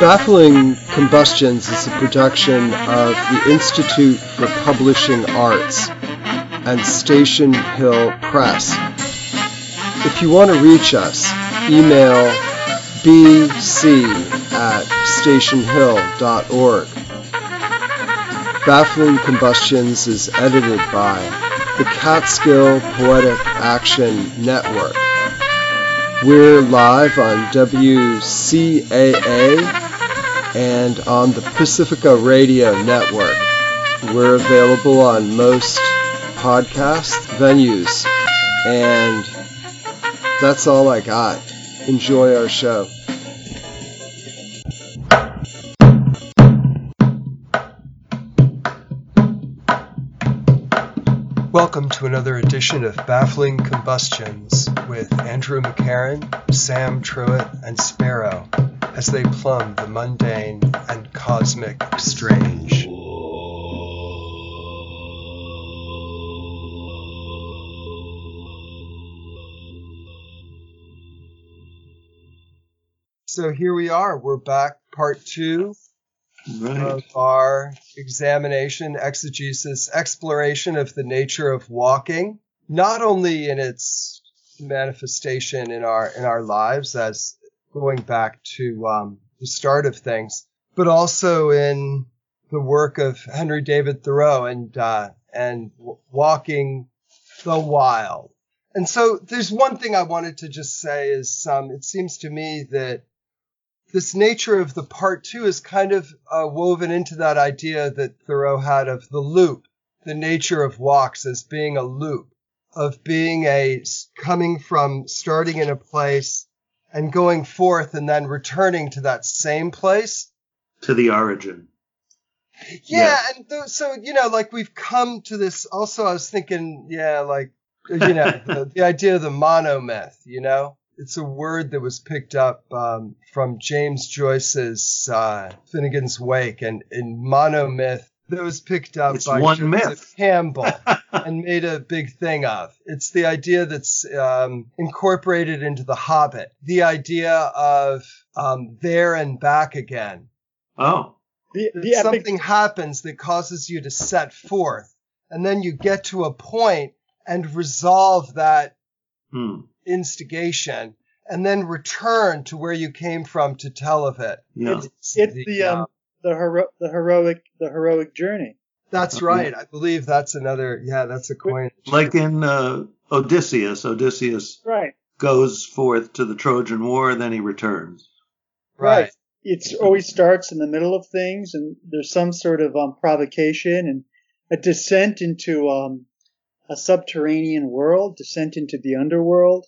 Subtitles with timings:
[0.00, 8.74] Baffling Combustions is a production of the Institute for Publishing Arts and Station Hill Press.
[10.06, 11.30] If you want to reach us,
[11.68, 12.32] email
[13.04, 14.04] bc
[14.52, 16.88] at stationhill.org.
[18.64, 21.20] Baffling Combustions is edited by
[21.76, 24.94] the Catskill Poetic Action Network.
[26.24, 28.70] We're live on WCAA
[30.54, 33.36] and on the Pacifica Radio Network.
[34.14, 35.78] We're available on most
[36.36, 38.04] podcast venues,
[38.66, 39.24] and
[40.40, 41.40] that's all I got.
[41.86, 42.88] Enjoy our show.
[51.52, 58.48] Welcome to another edition of Baffling Combustions with Andrew McCarran, Sam Truitt, and Sparrow
[58.96, 62.86] as they plumb the mundane and cosmic strange.
[73.26, 74.18] So here we are.
[74.18, 75.74] We're back, part two
[76.58, 76.80] Right.
[76.80, 84.22] of our examination, exegesis, exploration of the nature of walking, not only in its
[84.58, 87.36] manifestation in our in our lives as
[87.72, 92.06] going back to um, the start of things, but also in
[92.50, 96.88] the work of Henry David Thoreau and uh, and w- walking
[97.44, 98.32] the wild.
[98.74, 102.30] And so there's one thing I wanted to just say is um, it seems to
[102.30, 103.04] me that
[103.92, 108.20] this nature of the part two is kind of uh, woven into that idea that
[108.26, 109.66] Thoreau had of the loop,
[110.04, 112.32] the nature of walks as being a loop,
[112.72, 113.82] of being a
[114.16, 116.46] coming from starting in a place
[116.92, 120.30] and going forth and then returning to that same place.
[120.82, 121.68] To the origin.
[122.84, 123.18] Yeah, Yeah.
[123.36, 125.66] and th- so you know, like we've come to this.
[125.66, 127.52] Also, I was thinking, yeah, like
[127.88, 130.16] you know, the, the idea of the monomyth.
[130.26, 136.20] You know, it's a word that was picked up um, from James Joyce's uh, Finnegans
[136.20, 140.14] Wake, and in monomyth that was picked up It's by one Joseph myth.
[140.16, 140.66] Campbell
[141.12, 142.74] and made a big thing of.
[142.86, 146.52] It's the idea that's um, incorporated into The Hobbit.
[146.62, 148.02] The idea of
[148.36, 150.28] um, there and back again
[150.78, 151.16] Oh.
[151.52, 154.94] The, that the epic, something happens that causes you to set forth,
[155.30, 156.92] and then you get to a point
[157.26, 158.76] and resolve that
[159.32, 159.60] Hmm.
[159.86, 160.94] instigation,
[161.28, 164.38] and then return to where you came from to tell of it.
[164.54, 164.78] Yeah.
[164.78, 165.86] it's, it's the, um,
[166.22, 168.56] the hero, the heroic the heroic journey.
[168.90, 169.54] that's right.
[169.54, 170.80] I believe that's another.
[170.84, 171.70] Yeah, that's a coin.
[171.86, 173.84] Like in uh, Odysseus.
[173.84, 174.92] Odysseus Right.
[175.18, 178.08] goes forth to the Trojan War, then he returns.
[178.76, 179.10] right.
[179.42, 183.88] It always starts in the middle of things, and there's some sort of um, provocation
[183.88, 184.04] and
[184.50, 186.04] a descent into um,
[186.68, 189.64] a subterranean world, descent into the underworld.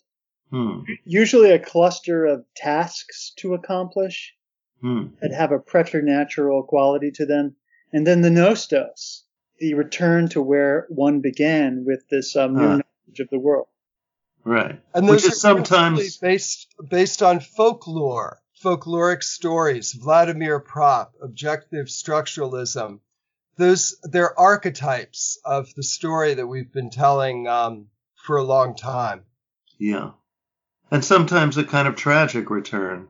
[0.51, 0.81] Hmm.
[1.07, 4.35] Usually a cluster of tasks to accomplish
[4.83, 5.07] Hmm.
[5.21, 7.55] that have a preternatural quality to them,
[7.93, 9.23] and then the nostos,
[9.59, 12.69] the return to where one began with this um, new Huh.
[12.69, 13.69] knowledge of the world.
[14.45, 14.81] Right.
[14.93, 21.11] And Which those is are principally sometimes based based on folklore, folkloric stories, Vladimir Propp,
[21.23, 22.99] objective structuralism.
[23.57, 29.23] Those they're archetypes of the story that we've been telling um, for a long time.
[29.79, 30.11] yeah.
[30.91, 33.09] And sometimes a kind of tragic return.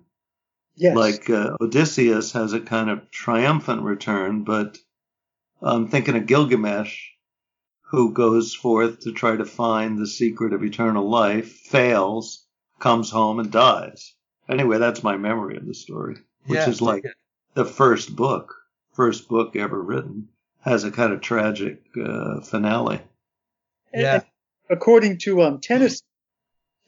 [0.76, 0.96] Yes.
[0.96, 4.78] Like uh, Odysseus has a kind of triumphant return, but
[5.60, 7.10] I'm thinking of Gilgamesh,
[7.90, 12.46] who goes forth to try to find the secret of eternal life, fails,
[12.78, 14.14] comes home, and dies.
[14.48, 16.16] Anyway, that's my memory of the story,
[16.46, 17.16] which Yeah, is like take it.
[17.54, 18.54] the first book,
[18.92, 20.28] first book ever written,
[20.62, 23.00] has a kind of tragic uh, finale.
[23.94, 24.14] Yeah.
[24.14, 24.24] and
[24.70, 26.06] according to um, Tennyson,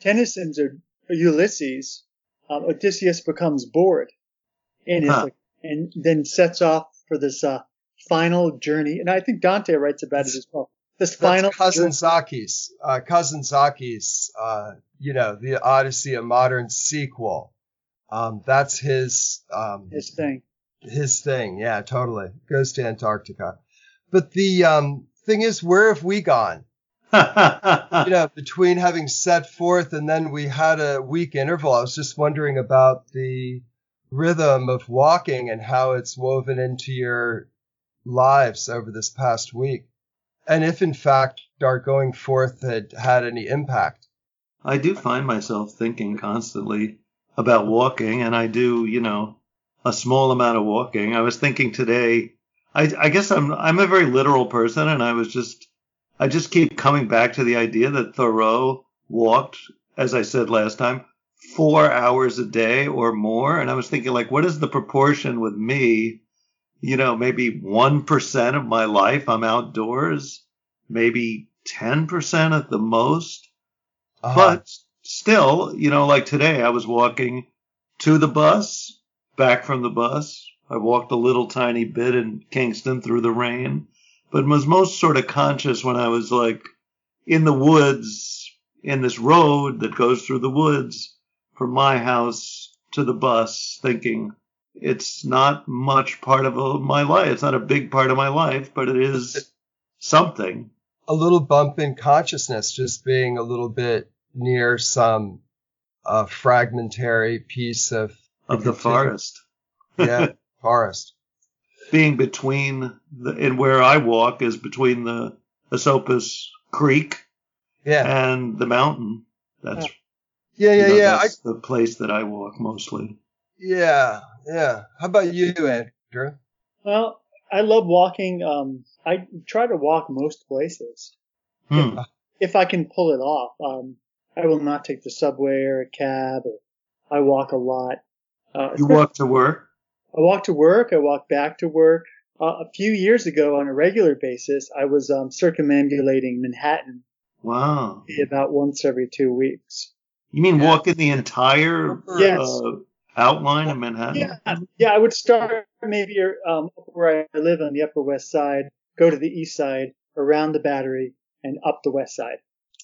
[0.00, 0.78] Tennyson's or
[1.10, 2.02] Ulysses,
[2.49, 4.10] um, Odysseus becomes bored,
[4.87, 5.25] and is Huh.
[5.25, 7.61] like, and then sets off for this uh,
[8.08, 8.99] final journey.
[8.99, 10.70] And I think Dante writes about it as well.
[10.99, 17.52] This final journey- Kazantzakis, uh, Kazantzakis, uh, you know, the Odyssey, a modern sequel.
[18.11, 20.43] Um, that's his, um, his thing.
[20.81, 21.58] his thing.
[21.58, 22.29] Yeah, totally.
[22.49, 23.58] Goes to Antarctica.
[24.11, 26.64] But the um, thing is, where have we gone?
[28.06, 31.72] You know, between having set forth and then we had a week interval.
[31.72, 33.62] I was just wondering about the
[34.11, 37.49] rhythm of walking and how it's woven into your
[38.05, 39.87] lives over this past week.
[40.46, 44.06] And if in fact our going forth had had any impact.
[44.64, 46.99] I do find myself thinking constantly
[47.37, 49.37] about walking, and I do, you know,
[49.84, 51.14] a small amount of walking.
[51.14, 52.34] I was thinking today,
[52.75, 55.66] I, I guess I'm I'm a very literal person, and I was just
[56.19, 59.58] I just keep coming back to the idea that Thoreau walked,
[59.96, 61.05] as I said last time,
[61.56, 65.40] four hours a day or more, and I was thinking like, what is the proportion
[65.40, 66.20] with me?
[66.81, 70.44] You know, maybe one percent of my life I'm outdoors,
[70.88, 73.49] maybe ten percent at the most,
[74.22, 74.34] Uh-huh.
[74.56, 74.70] but
[75.02, 77.46] still, you know, like today I was walking
[78.00, 79.00] to the bus,
[79.37, 80.46] back from the bus.
[80.70, 83.87] I walked a little tiny bit in Kingston through the rain,
[84.34, 86.64] but was most sort of conscious when I was like
[87.25, 88.50] in the woods,
[88.82, 91.16] in this road that goes through the woods
[91.54, 94.32] from my house to the bus, thinking
[94.75, 97.28] it's not much part of my life.
[97.28, 99.52] It's not a big part of my life, but it is
[100.00, 100.70] something.
[101.06, 105.42] a little bump in consciousness, just being a little bit near some
[106.04, 108.10] uh, fragmentary piece of
[108.48, 108.75] Of the continuum.
[109.06, 109.40] forest.
[109.98, 111.13] yeah forest.
[111.90, 115.36] Being between the and where I walk is between the
[115.72, 117.25] Esopus Creek
[117.84, 119.25] Yeah, and the mountain.
[119.62, 119.86] That's
[120.56, 121.16] yeah, you yeah, know, yeah.
[121.16, 123.19] I, the place that I walk mostly.
[123.58, 124.84] yeah, yeah.
[125.00, 126.36] How about you, Andrew?
[126.84, 127.20] Well,
[127.52, 128.42] I love walking.
[128.42, 131.16] Um, I try to walk most places
[131.69, 131.98] Hmm.
[132.40, 133.52] if I can pull it off.
[133.64, 133.96] Um,
[134.37, 136.42] I will not take the subway or a cab.
[136.46, 136.58] Or
[137.10, 137.98] I walk a lot.
[138.54, 139.69] Uh, You walk to work?
[140.16, 140.93] I walk to work.
[140.93, 142.05] I walk back to work.
[142.40, 147.02] Uh, a few years ago, on a regular basis, I was um, circumambulating Manhattan
[147.43, 148.05] Wow.
[148.22, 149.93] about once every two weeks.
[150.31, 150.69] You mean Yeah.
[150.70, 152.40] walking the entire Yes.
[152.40, 152.72] uh,
[153.16, 154.16] outline of Manhattan?
[154.46, 154.90] Yeah, yeah.
[154.93, 156.16] I would start maybe
[156.46, 158.64] um, where I live on the Upper West Side,
[158.99, 161.14] go to the East Side, around the Battery,
[161.44, 162.38] and up the West Side.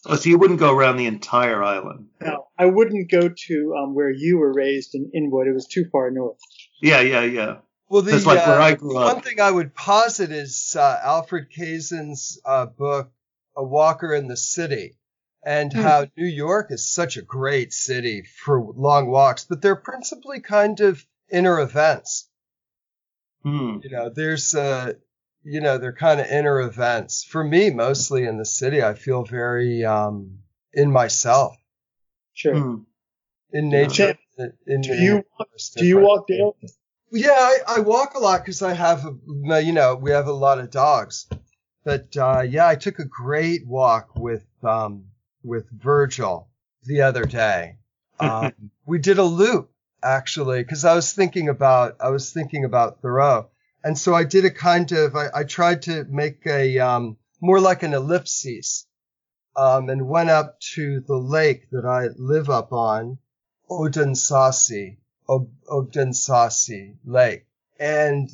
[0.07, 2.09] Oh, so you wouldn't go around the entire island?
[2.23, 5.47] No, I wouldn't go to um, where you were raised in Inwood.
[5.47, 6.39] It was too far north.
[6.81, 7.57] Yeah, yeah, yeah.
[7.89, 9.15] Well, the like where uh, I grew up.
[9.15, 13.11] one thing I would posit is uh, Alfred Kazin's uh, book,
[13.57, 14.97] A Walker in the City,
[15.45, 15.81] and Hmm.
[15.81, 20.81] how New York is such a great city for long walks, but they're principally kind
[20.81, 22.29] of inner events.
[23.43, 23.79] Hmm.
[23.83, 24.93] You know, there's uh,
[25.43, 27.25] you know, they're kind of inner events.
[27.25, 30.41] For me, mostly in the city, I feel very um,
[30.73, 31.57] in myself,
[32.35, 32.55] Sure.
[32.55, 32.77] Hmm.
[33.53, 33.87] in Yeah.
[33.87, 34.19] nature.
[34.41, 35.25] In- in- Do you
[35.77, 36.53] do you walk daily?
[37.13, 40.33] Yeah, I, I walk a lot because I have, a, you know, we have a
[40.33, 41.27] lot of dogs.
[41.85, 45.07] But uh, yeah, I took a great walk with um,
[45.43, 46.49] with Virgil
[46.85, 47.77] the other day.
[48.21, 48.53] Um,
[48.85, 49.71] we did a loop
[50.03, 53.49] actually because I was thinking about I was thinking about Thoreau,
[53.83, 57.61] and so I did a kind of I, I tried to make a um, more
[57.61, 58.87] like an ellipsis,
[59.57, 63.17] um, and went up to the lake that I live up on,
[63.71, 64.97] Odensasi,
[65.29, 67.47] Obdensasi Lake.
[67.79, 68.29] And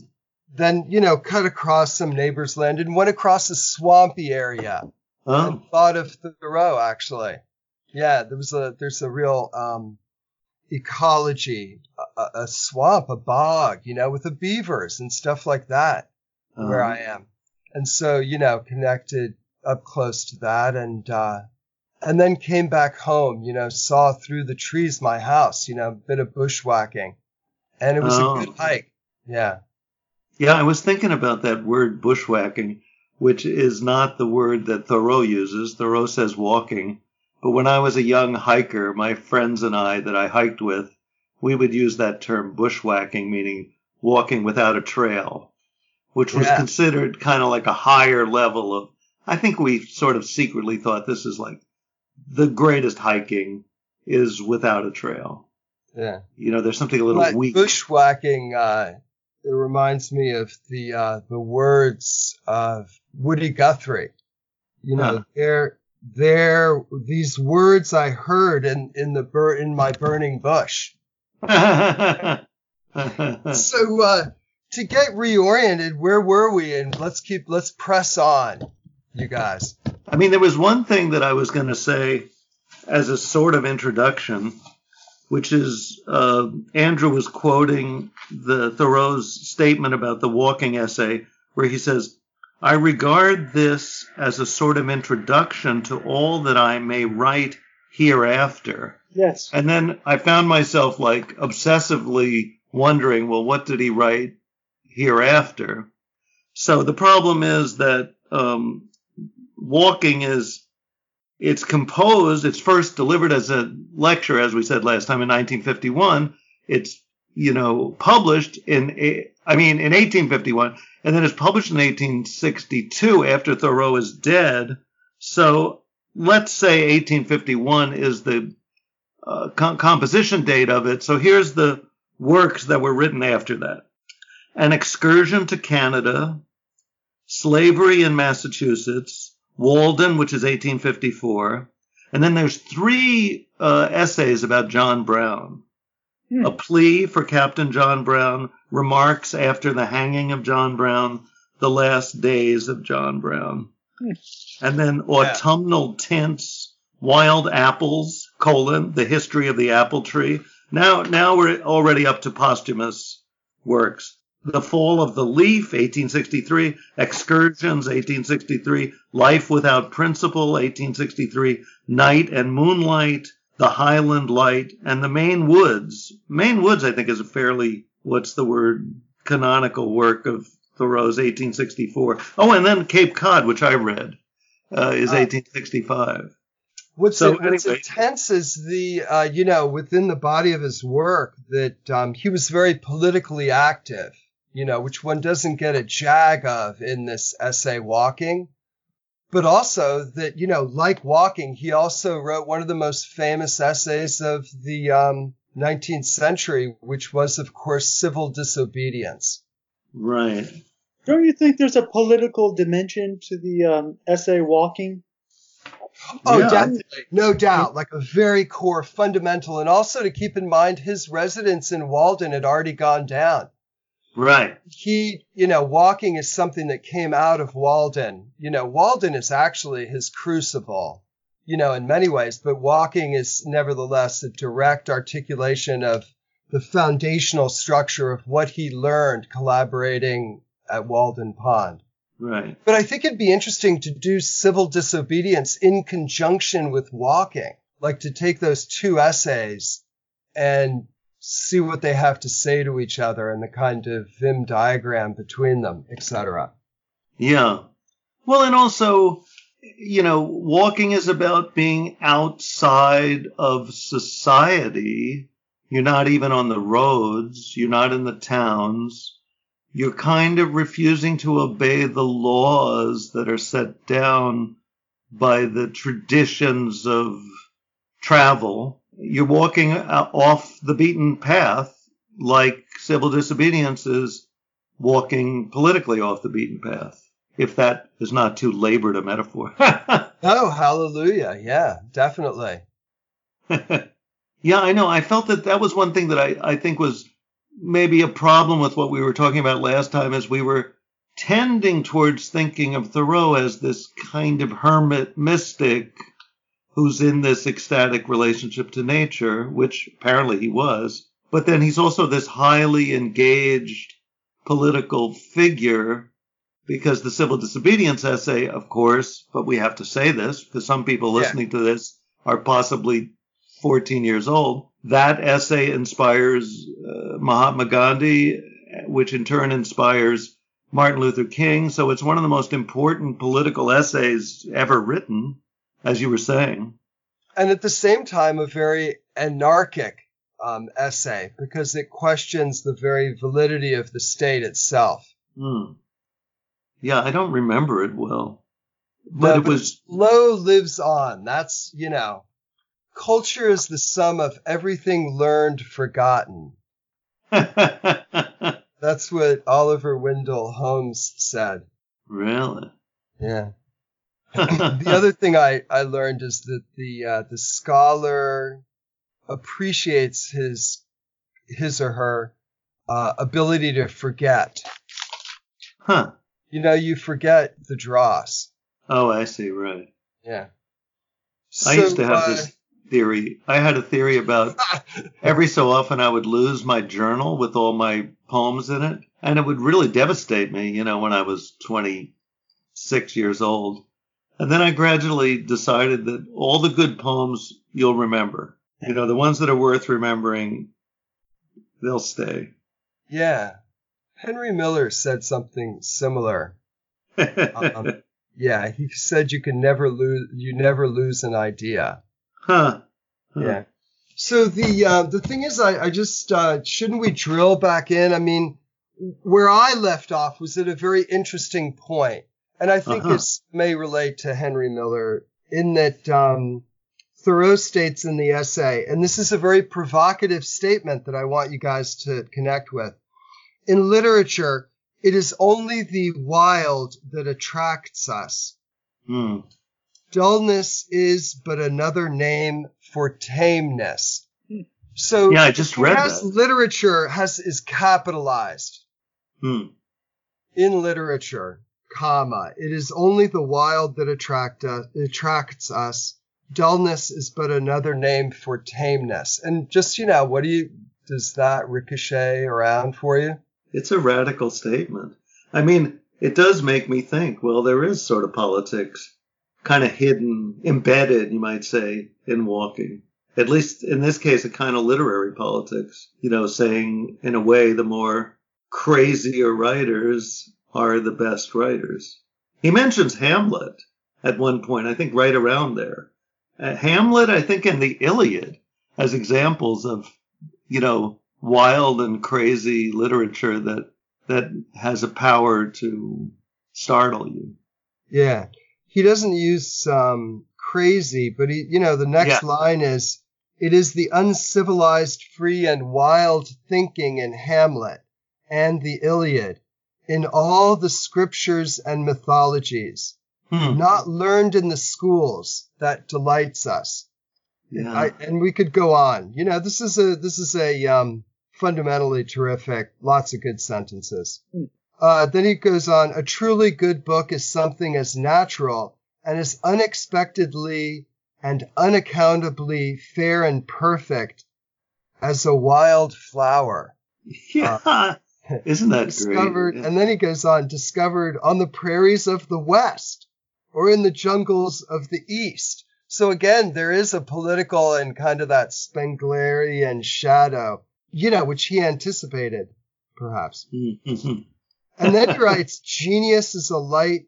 [0.55, 4.83] then, you know, cut across some neighbor's land and went across a swampy area
[5.29, 7.37] Oh, and thought of Thoreau actually.
[7.93, 9.99] Yeah, there was a, there's a real, um,
[10.71, 11.81] ecology,
[12.17, 16.11] a, a- swamp, a bog, you know, with the beavers and stuff like that
[16.55, 17.27] where um, I am.
[17.75, 19.35] And so, you know, connected
[19.65, 21.41] up close to that and, uh,
[22.03, 25.89] and then came back home, you know, saw through the trees my house, you know,
[25.89, 27.17] a bit of bushwhacking.
[27.81, 28.37] And it was Oh.
[28.37, 28.91] a good hike.
[29.27, 29.59] Yeah.
[30.39, 32.83] Yeah, I was thinking about that word bushwhacking,
[33.19, 35.75] which is not the word that Thoreau uses.
[35.75, 37.01] Thoreau says walking.
[37.43, 40.91] But when I was a young hiker, my friends and I that I hiked with,
[41.41, 43.73] we would use that term bushwhacking, meaning
[44.03, 45.53] walking without a trail,
[46.13, 46.57] which was Yeah.
[46.57, 48.89] considered kind of like a higher level of,
[49.27, 51.61] I think we sort of secretly thought this is like
[52.29, 53.65] the greatest hiking
[54.07, 55.49] is without a trail.
[55.97, 56.21] Yeah.
[56.37, 57.55] You know, there's something a little But weak.
[57.55, 58.95] bushwhacking, uh,
[59.45, 64.11] it reminds me of the, uh, the words of Woody Guthrie.
[64.83, 65.23] You know, Huh.
[65.35, 70.95] they're, they're these words I heard in, in the bur- in my burning bush.
[73.53, 74.25] So uh,
[74.73, 76.75] to get reoriented, where were we?
[76.75, 78.63] And let's keep let's press on,
[79.13, 79.77] you guys.
[80.09, 82.29] I mean, there was one thing that I was going to say
[82.87, 84.53] as a sort of introduction,
[85.29, 91.79] which is uh, Andrew was quoting the Thoreau's statement about the walking essay, where he
[91.79, 92.17] says,
[92.63, 97.59] "I regard this as a sort of introduction to all that I may write
[97.91, 99.51] hereafter." Yes.
[99.53, 104.35] And then I found myself like obsessively wondering, well, what did he write
[104.89, 105.89] hereafter?
[106.53, 108.89] So the problem is that um,
[109.57, 110.63] walking is
[111.39, 112.45] it's composed.
[112.45, 116.35] It's first delivered as a lecture, as we said last time in 1951.
[116.67, 117.01] It's
[117.37, 118.91] you know, published in,
[119.47, 124.79] I mean, in 1851, and then it's published in 1862 after Thoreau is dead.
[125.19, 125.83] So
[126.15, 128.55] let's say 1851 is the
[129.25, 131.03] uh, com- composition date of it.
[131.03, 131.83] So here's the
[132.19, 133.83] works that were written after that.
[134.55, 136.41] An excursion to Canada,
[137.27, 141.71] slavery in Massachusetts, Walden, which is 1854,
[142.13, 145.63] and then there's three uh, essays about John Brown.
[146.29, 146.45] Hmm.
[146.45, 151.27] A plea for Captain John Brown, remarks after the hanging of John Brown,
[151.59, 153.71] the last days of John Brown.
[153.99, 154.11] Hmm.
[154.61, 156.07] And then autumnal yeah.
[156.07, 160.41] tints, wild apples, colon, the history of the apple tree.
[160.71, 163.23] Now, now we're already up to posthumous
[163.65, 164.16] works.
[164.47, 173.27] The Fall of the Leaf, 1863, Excursions, 1863, Life Without Principle, 1863, Night and Moonlight,
[173.57, 176.13] The Highland Light, and The Maine Woods.
[176.29, 180.47] Maine Woods, I think, is a fairly, what's the word, canonical work of
[180.79, 182.21] Thoreau's 1864.
[182.39, 184.17] Oh, and then Cape Cod, which I read,
[184.71, 186.37] uh, is uh, 1865.
[186.95, 187.79] What's, so, it, what's anyway.
[187.79, 192.29] intense is the, uh, you know, within the body of his work that um, he
[192.29, 194.13] was very politically active
[194.57, 198.49] you know, which one doesn't get a jag of in this essay, Walking.
[199.31, 203.61] But also that, you know, like Walking, he also wrote one of the most famous
[203.61, 209.43] essays of the um, 19th century, which was, of course, Civil Disobedience.
[209.93, 210.51] Right.
[211.05, 215.03] Don't you think there's a political dimension to the um, essay Walking?
[216.25, 216.49] Oh, yeah.
[216.49, 217.05] definitely.
[217.11, 217.75] No doubt.
[217.75, 219.61] Like a very core fundamental.
[219.61, 223.51] And also to keep in mind, his residence in Walden had already gone down.
[224.17, 224.57] Right.
[224.71, 228.33] He, you know, walking is something that came out of Walden.
[228.39, 231.05] You know, Walden is actually his crucible,
[231.45, 236.05] you know, in many ways, but walking is nevertheless a direct articulation of
[236.51, 241.83] the foundational structure of what he learned collaborating at Walden Pond.
[242.19, 242.57] Right.
[242.65, 248.01] But I think it'd be interesting to do civil disobedience in conjunction with walking, like
[248.01, 249.85] to take those two essays
[250.35, 250.89] and
[251.29, 255.13] see what they have to say to each other and the kind of Venn diagram
[255.13, 256.53] between them, etc.
[257.19, 257.65] Yeah.
[258.25, 259.25] Well, and also,
[259.61, 265.29] you know, walking is about being outside of society.
[265.69, 267.57] You're not even on the roads.
[267.57, 269.19] You're not in the towns.
[269.73, 274.57] You're kind of refusing to obey the laws that are set down
[275.11, 277.21] by the traditions of
[278.01, 281.73] travel you're walking uh, off the beaten path
[282.19, 284.27] like civil disobedience is
[284.79, 287.03] walking politically off the beaten path,
[287.37, 289.55] if that is not too labored a metaphor.
[289.59, 291.39] oh, hallelujah.
[291.41, 292.61] Yeah, definitely.
[293.51, 294.87] yeah, I know.
[294.87, 297.09] I felt that that was one thing that I, I think was
[297.59, 300.75] maybe a problem with what we were talking about last time is we were
[301.17, 305.95] tending towards thinking of Thoreau as this kind of hermit mystic
[306.77, 311.09] who's in this ecstatic relationship to nature, which apparently he was.
[311.31, 313.95] But then he's also this highly engaged
[314.45, 316.13] political figure
[316.67, 320.85] because the civil disobedience essay, of course, but we have to say this because some
[320.85, 321.59] people listening yeah.
[321.59, 323.13] to this are possibly
[323.63, 324.69] 14 years old.
[324.85, 328.43] That essay inspires uh, Mahatma Gandhi,
[328.87, 330.37] which in turn inspires
[330.73, 331.71] Martin Luther King.
[331.71, 335.37] So it's one of the most important political essays ever written
[335.87, 336.75] as you were saying.
[337.37, 339.99] And at the same time, a very anarchic
[340.43, 345.07] um, essay because it questions the very validity of the state itself.
[345.39, 345.73] Hmm.
[346.81, 348.43] Yeah, I don't remember it well.
[349.11, 349.81] But no, it was.
[349.87, 351.25] Low lives on.
[351.25, 352.25] That's, you know,
[352.97, 356.53] culture is the sum of everything learned, forgotten.
[357.31, 361.63] That's what Oliver Wendell Holmes said.
[362.09, 362.71] Really?
[363.21, 363.51] Yeah.
[364.83, 368.63] the other thing I, I learned is that the uh, the scholar
[369.29, 370.83] appreciates his
[371.49, 372.35] his or her
[372.89, 374.61] uh, ability to forget.
[375.79, 376.13] Huh.
[376.51, 378.51] You know, you forget the dross.
[378.89, 379.51] Oh, I see.
[379.51, 379.93] Right.
[380.25, 380.47] Yeah.
[381.67, 382.57] I used to have uh, this
[382.91, 383.41] theory.
[383.47, 384.57] I had a theory about
[385.23, 389.39] every so often I would lose my journal with all my poems in it, and
[389.39, 390.71] it would really devastate me.
[390.71, 393.85] You know, when I was 26 years old.
[394.39, 398.59] And then I gradually decided that all the good poems you'll remember.
[398.83, 400.69] You know, the ones that are worth remembering,
[401.83, 402.51] they'll stay.
[403.09, 403.57] Yeah.
[404.15, 406.57] Henry Miller said something similar.
[407.19, 408.03] um,
[408.37, 412.03] yeah, he said you can never lose, you never lose an idea.
[412.43, 412.83] Huh.
[413.35, 413.41] huh.
[413.41, 413.65] Yeah.
[414.15, 418.15] So the uh, the thing is, I, I just uh, shouldn't we drill back in?
[418.15, 418.59] I mean,
[419.23, 422.25] where I left off was at a very interesting point,
[422.61, 423.13] and I think Uh-huh.
[423.15, 426.65] this may relate to Henry Miller in that um,
[427.19, 431.51] Thoreau states in the essay, and this is a very provocative statement that I want
[431.53, 432.95] you guys to connect with.
[433.67, 434.69] In literature,
[435.03, 438.57] it is only the wild that attracts us.
[439.07, 439.41] Hmm.
[440.13, 444.27] Dullness is but another name for tameness.
[444.95, 446.23] So Yeah, I just read that.
[446.25, 448.81] literature has is capitalized
[449.43, 449.67] Hmm.
[450.55, 451.61] in literature,
[451.97, 452.53] comma.
[452.57, 456.15] It is only the wild that attract us, attracts us.
[456.53, 459.41] Dullness is but another name for tameness.
[459.43, 460.71] And just you know, what do you
[461.07, 463.37] does that ricochet around for you?
[463.73, 465.15] It's a radical statement.
[465.53, 469.15] I mean, it does make me think, well, there is sort of politics
[469.65, 473.03] kind of hidden, embedded, you might say, in walking.
[473.37, 477.41] At least in this case, a kind of literary politics, you know, saying in a
[477.41, 478.39] way the more
[478.71, 482.21] crazier writers are the best writers.
[482.63, 483.81] He mentions Hamlet
[484.23, 486.11] at one point, I think right around there.
[486.59, 488.59] Uh, Hamlet, I think, and the Iliad
[488.99, 490.11] as examples of,
[490.69, 493.91] you know, wild and crazy literature that
[494.27, 496.31] that has a power to
[496.73, 497.55] startle you.
[498.11, 498.47] Yeah.
[498.87, 502.49] He doesn't use um, crazy, but he, you know, the next Yeah.
[502.49, 503.23] line is,
[503.59, 508.01] it is the uncivilized, free, and wild thinking in Hamlet
[508.51, 509.61] and the Iliad,
[510.09, 513.17] in all the scriptures and mythologies,
[513.51, 513.79] Hmm.
[513.79, 517.09] not learned in the schools, that delights us.
[517.71, 517.93] Yeah.
[517.93, 519.33] I, and we could go on.
[519.35, 522.93] You know, this is a this is a um, fundamentally terrific.
[523.01, 524.43] Lots of good sentences.
[524.53, 524.65] Hmm.
[525.01, 526.13] Uh, then he goes on.
[526.13, 531.07] A truly good book is something as natural and as unexpectedly
[531.43, 534.45] and unaccountably fair and perfect
[535.21, 536.97] as a wild flower
[537.55, 538.17] yeah.
[538.65, 539.73] Isn't that discovered.
[539.73, 539.85] great?
[539.85, 540.69] And then he goes on.
[540.69, 543.27] Discovered on the prairies of the west
[543.73, 545.85] or in the jungles of the east.
[546.09, 551.65] So again, there is a political and kind of that Spenglerian shadow, you know, which
[551.67, 552.69] he anticipated,
[553.17, 553.67] perhaps.
[553.75, 554.47] Mhm.
[554.99, 557.27] And then he writes, genius is a light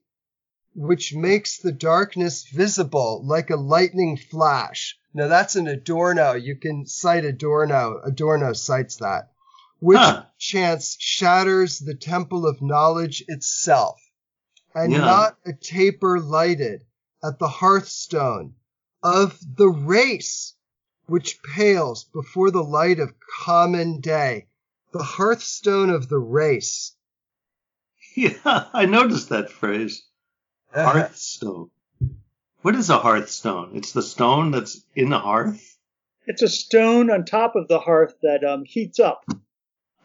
[0.74, 4.96] which makes the darkness visible like a lightning flash.
[5.12, 6.34] Now that's an Adorno.
[6.34, 8.00] You can cite Adorno.
[8.04, 9.32] Adorno cites that.
[9.80, 10.24] Which Huh.
[10.38, 14.00] chance shatters the temple of knowledge itself
[14.74, 15.00] and Yeah.
[15.04, 16.84] not a taper lighted
[17.22, 18.54] at the hearthstone
[19.02, 20.54] of the race
[21.06, 24.48] which pales before the light of common day.
[24.92, 26.94] The hearthstone of the race.
[28.14, 30.02] yeah, I noticed that phrase.
[30.74, 31.70] Hearthstone.
[32.62, 33.76] What is a hearthstone?
[33.76, 35.78] It's the stone that's in the hearth?
[36.26, 39.24] It's a stone on top of the hearth that um, heats up.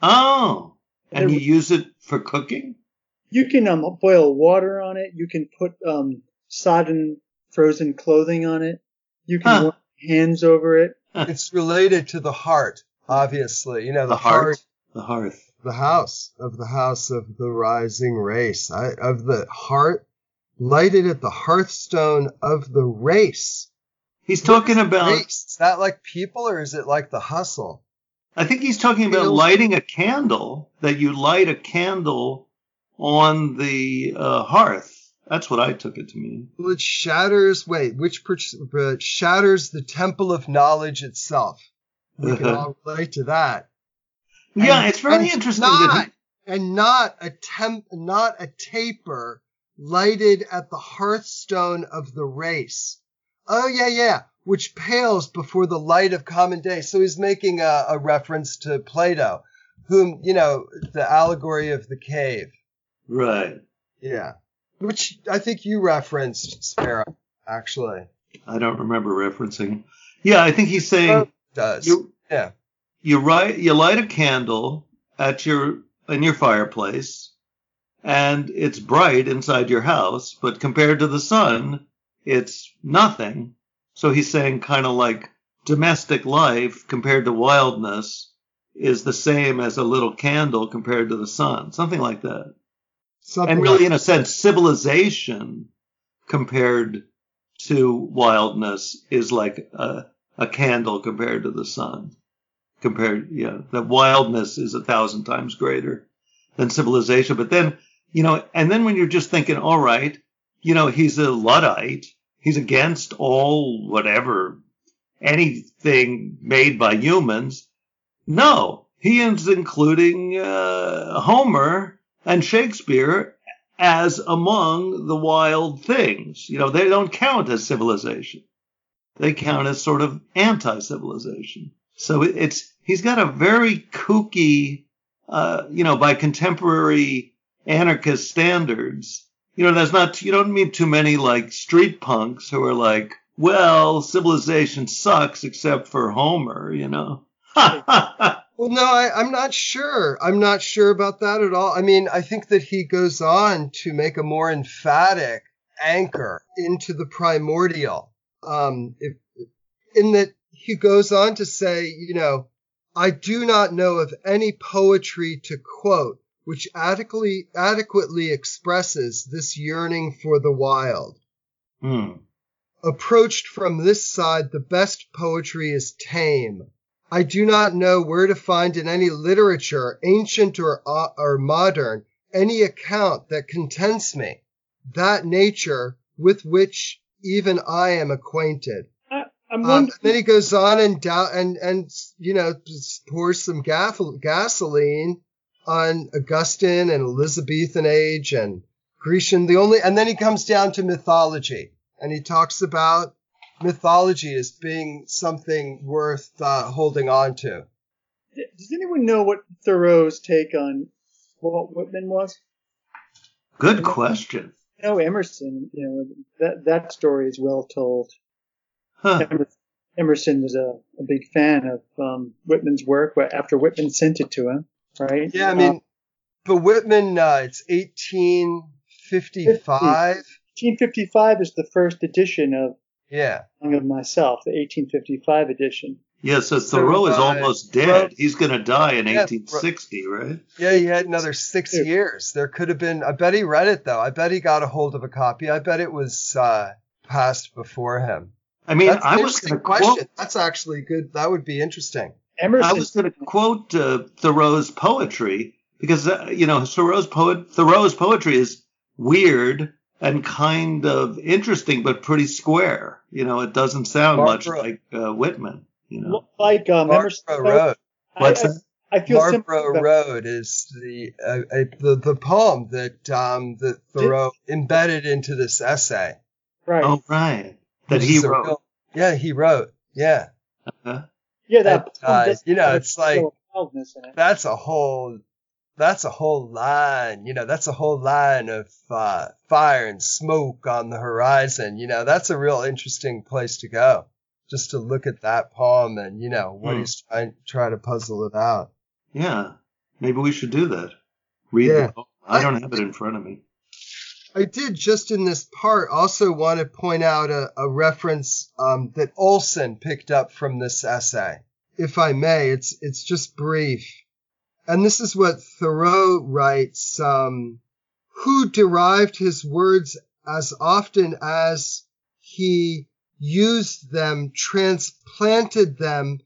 [0.03, 0.75] Oh.
[1.11, 2.75] And There- you use it for cooking?
[3.29, 5.11] You can um, boil water on it.
[5.15, 7.19] You can put um, sodden
[7.51, 8.79] frozen clothing on it.
[9.25, 9.61] You can Huh.
[9.63, 10.93] warm your hands over it.
[11.15, 13.85] It's related to the heart, obviously.
[13.87, 14.43] You know, the, The heart.
[14.43, 14.57] heart,
[14.93, 15.51] The hearth.
[15.63, 20.05] the house of the house of the rising race, I, of the heart
[20.59, 23.69] lighted at the hearthstone of the race.
[24.23, 25.45] He's talking about, Race.
[25.49, 27.83] Is that like people or is it like the hustle?
[28.35, 32.47] I think he's talking about lighting a candle, that you light a candle
[32.97, 35.11] on the uh, hearth.
[35.27, 36.49] That's what I took it to mean.
[36.57, 38.37] Well, it shatters, wait, which per,
[38.77, 41.61] uh, shatters the temple of knowledge itself.
[42.17, 43.69] We can all relate to that.
[44.55, 46.11] Yeah, And- it's very interesting Not, that
[46.45, 49.41] and not a temp, not a taper
[49.77, 52.97] lighted at the hearthstone of the race.
[53.47, 56.81] Oh yeah, yeah, which pales before the light of common day.
[56.81, 59.43] So he's making a, a reference to Plato,
[59.87, 62.51] whom you know the allegory of the cave.
[63.07, 63.61] right.
[64.01, 64.33] Yeah,
[64.79, 67.15] which I think you referenced, Sparrow,
[67.47, 68.05] actually.
[68.45, 69.83] I don't remember referencing.
[70.23, 72.51] Yeah, I think he's saying Does you yeah.
[73.01, 74.85] you light you light a candle
[75.17, 75.79] at your
[76.09, 77.31] in your fireplace,
[78.03, 81.85] and it's bright inside your house, but compared to the sun,
[82.25, 83.55] it's nothing.
[83.93, 85.29] So he's saying kind of like
[85.65, 88.31] domestic life compared to wildness
[88.75, 92.55] is the same as a little candle compared to the sun, something like that.
[93.21, 95.69] Something and really, like- in a sense, civilization
[96.27, 97.03] compared
[97.59, 100.05] to wildness is like a,
[100.37, 102.15] a candle compared to the sun.
[102.81, 106.05] Compared, yeah, the wildness is a thousand times greater
[106.57, 107.37] than civilization.
[107.37, 107.77] But then,
[108.11, 110.17] you know, and then when you're just thinking, all right,
[110.61, 112.07] you know, he's a Luddite,
[112.43, 114.59] he's against all whatever
[115.21, 117.67] anything made by humans.
[118.27, 123.35] No, he is including uh, Homer and Shakespeare
[123.79, 126.49] as among the wild things.
[126.49, 128.43] You know, they don't count as civilization.
[129.15, 131.71] They count as sort of anti-civilization.
[131.95, 134.85] So it's he's got a very kooky,
[135.29, 137.33] uh, you know, by contemporary
[137.65, 139.25] anarchist standards.
[139.55, 143.15] You know, there's not you don't meet too many like street punks who are like,
[143.37, 146.73] well, civilization sucks except for Homer.
[146.73, 147.25] You know.
[148.55, 150.17] Well, no, I, I'm not sure.
[150.21, 151.73] I'm not sure about that at all.
[151.73, 155.43] I mean, I think that he goes on to make a more emphatic
[155.81, 158.13] anchor into the primordial.
[158.43, 159.17] Um, if,
[159.95, 162.47] in that he goes on to say, you know,
[162.95, 170.17] I do not know of any poetry to quote which adequately adequately expresses this yearning
[170.21, 171.17] for the wild.
[171.81, 172.13] Hmm.
[172.83, 176.67] Approached from this side, the best poetry is tame.
[177.09, 182.05] I do not know where to find in any literature, ancient or, uh, or modern,
[182.33, 184.41] any account that contents me,
[184.95, 188.87] that nature with which even I am acquainted.
[189.09, 192.55] I, I'm Um, then he goes on and down and and you know
[193.07, 195.21] pours some gaff- gasoline
[195.65, 198.63] on Augustine and Elizabethan age and
[198.99, 199.45] Grecian.
[199.47, 203.15] The only and then he comes down to mythology and he talks about
[203.61, 207.65] mythology as being something worth uh, holding on to.
[208.35, 210.87] does anyone know what Thoreau's take on
[211.41, 212.39] Walt Whitman was?
[213.59, 214.53] Good question.
[214.81, 216.05] I know Emerson, you know,
[216.39, 218.11] that, that story is well told.
[218.95, 219.25] Huh.
[219.29, 219.57] Emerson,
[219.97, 224.31] Emerson was a, a big fan of um, Whitman's work but after Whitman sent it
[224.31, 224.65] to him,
[224.99, 225.29] right?
[225.33, 225.81] Yeah, I Uh, mean,
[226.45, 230.17] but Whitman, uh, it's 1855.
[230.55, 232.75] 1855 is the first edition of
[233.09, 233.43] Yeah.
[233.61, 235.99] Song of Myself, the 1855 edition.
[236.21, 237.85] Yeah, so Thoreau is uh, almost dead.
[237.87, 240.39] Thoreau- He's going to die in Yeah, 1860, right?
[240.57, 241.83] Yeah, he had another six Yeah.
[241.83, 242.31] years.
[242.33, 243.03] There could have been.
[243.03, 243.99] I bet he read it though.
[243.99, 245.49] I bet he got a hold of a copy.
[245.49, 246.71] I bet it was uh,
[247.07, 248.31] passed before him.
[248.65, 249.95] I mean, That's I was interesting going to question.
[249.95, 250.07] quote.
[250.17, 251.11] That's actually good.
[251.13, 252.13] That would be interesting.
[252.39, 257.51] Emerson, I was going to quote uh, Thoreau's poetry because uh, you know Thoreau's poet
[257.51, 258.63] Thoreau's poetry is
[258.97, 263.01] weird and kind of interesting, but pretty square.
[263.11, 265.65] You know, it doesn't sound much like uh, Whitman.
[265.89, 267.23] You know, like um, Emerson.
[267.27, 267.75] Marlborough Road.
[268.15, 268.61] I, What's I, that?
[268.91, 274.31] I feel Marlborough Road is the uh, uh, the the poem that um, that Thoreau
[274.47, 276.15] embedded into this essay.
[276.65, 276.83] Right.
[276.83, 277.57] Oh, right,
[277.89, 278.45] that which he wrote.
[278.45, 278.61] real-
[278.93, 279.73] yeah, he wrote.
[279.93, 280.29] Yeah,
[280.85, 281.01] Uh,
[281.47, 284.15] yeah, that and, uh, you know, it's like- feel of wildness in it.
[284.15, 285.19] that's a whole
[285.77, 290.65] that's a whole line you know that's a whole line of uh, fire and smoke
[290.67, 294.05] on the horizon you know that's a real interesting place to go
[294.49, 296.79] just to look at that poem and you know what Hmm.
[296.81, 298.71] he's trying try to puzzle it out
[299.13, 299.53] yeah,
[299.99, 300.89] maybe we should do that.
[301.51, 301.87] Read Yeah.
[301.87, 302.05] the poem.
[302.27, 303.41] I don't have it in front of me.
[304.35, 308.91] I did just in this part also want to point out a, a reference um,
[308.95, 311.39] that olson picked up from this essay
[311.77, 314.01] if i may it's it's just brief
[314.67, 317.59] and this is what thoreau writes um,
[318.23, 321.83] who derived his words as often as
[322.21, 322.87] he
[323.19, 326.19] used them, transplanted them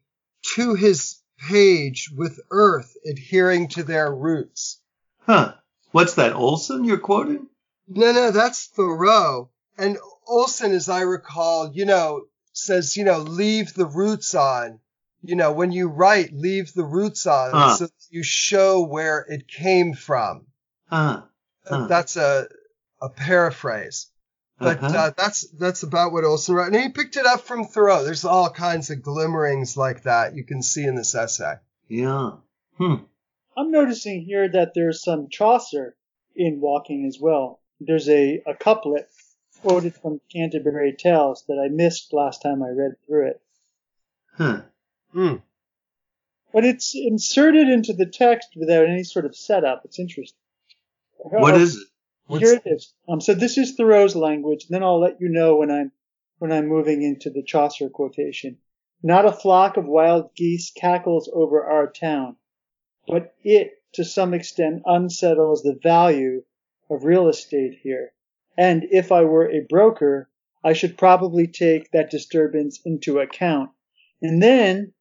[0.56, 1.18] to his
[1.50, 4.82] page with earth adhering to their roots.
[5.20, 5.54] Huh?
[5.92, 6.34] What's that?
[6.34, 6.84] Olson?
[6.84, 7.48] You're quoting?
[7.88, 9.50] No, no, that's Thoreau.
[9.78, 9.98] And
[10.28, 12.24] Olson, as I recall, you know,
[12.54, 14.80] says, you know, leave the roots on.
[15.24, 17.76] You know, when you write, leave the roots on Huh.
[17.76, 20.48] so that you show where it came from.
[20.90, 21.24] Huh?
[21.66, 21.88] Huh.
[21.88, 22.48] That's a,
[23.02, 24.08] a paraphrase.
[24.60, 24.98] But Uh-huh.
[24.98, 28.04] uh, that's that's about what Olson wrote, and he picked it up from Thoreau.
[28.04, 31.56] There's all kinds of glimmerings like that you can see in this essay.
[31.88, 32.32] yeah.
[32.78, 32.96] Hmm.
[33.56, 35.96] I'm noticing here that there's some Chaucer
[36.36, 37.60] in Walking as well.
[37.80, 39.10] There's a, a couplet
[39.62, 43.42] quoted from Canterbury Tales that I missed last time I read through it.
[44.34, 44.62] Huh.
[45.12, 45.36] Hmm.
[46.54, 49.82] But it's inserted into the text without any sort of setup.
[49.86, 50.38] It's interesting.
[51.18, 51.88] What is it?
[52.40, 52.94] Here it is.
[53.08, 54.68] Um, so this is Thoreau's language.
[54.68, 55.92] Then I'll let you know when I'm
[56.40, 58.58] when I'm moving into the Chaucer quotation.
[59.02, 62.36] Not a flock of wild geese cackles over our town,
[63.08, 66.44] but it to some extent unsettles the value
[66.90, 68.14] of real estate here.
[68.58, 70.30] And if I were a broker,
[70.64, 73.72] I should probably take that disturbance into account.
[74.22, 74.94] And then,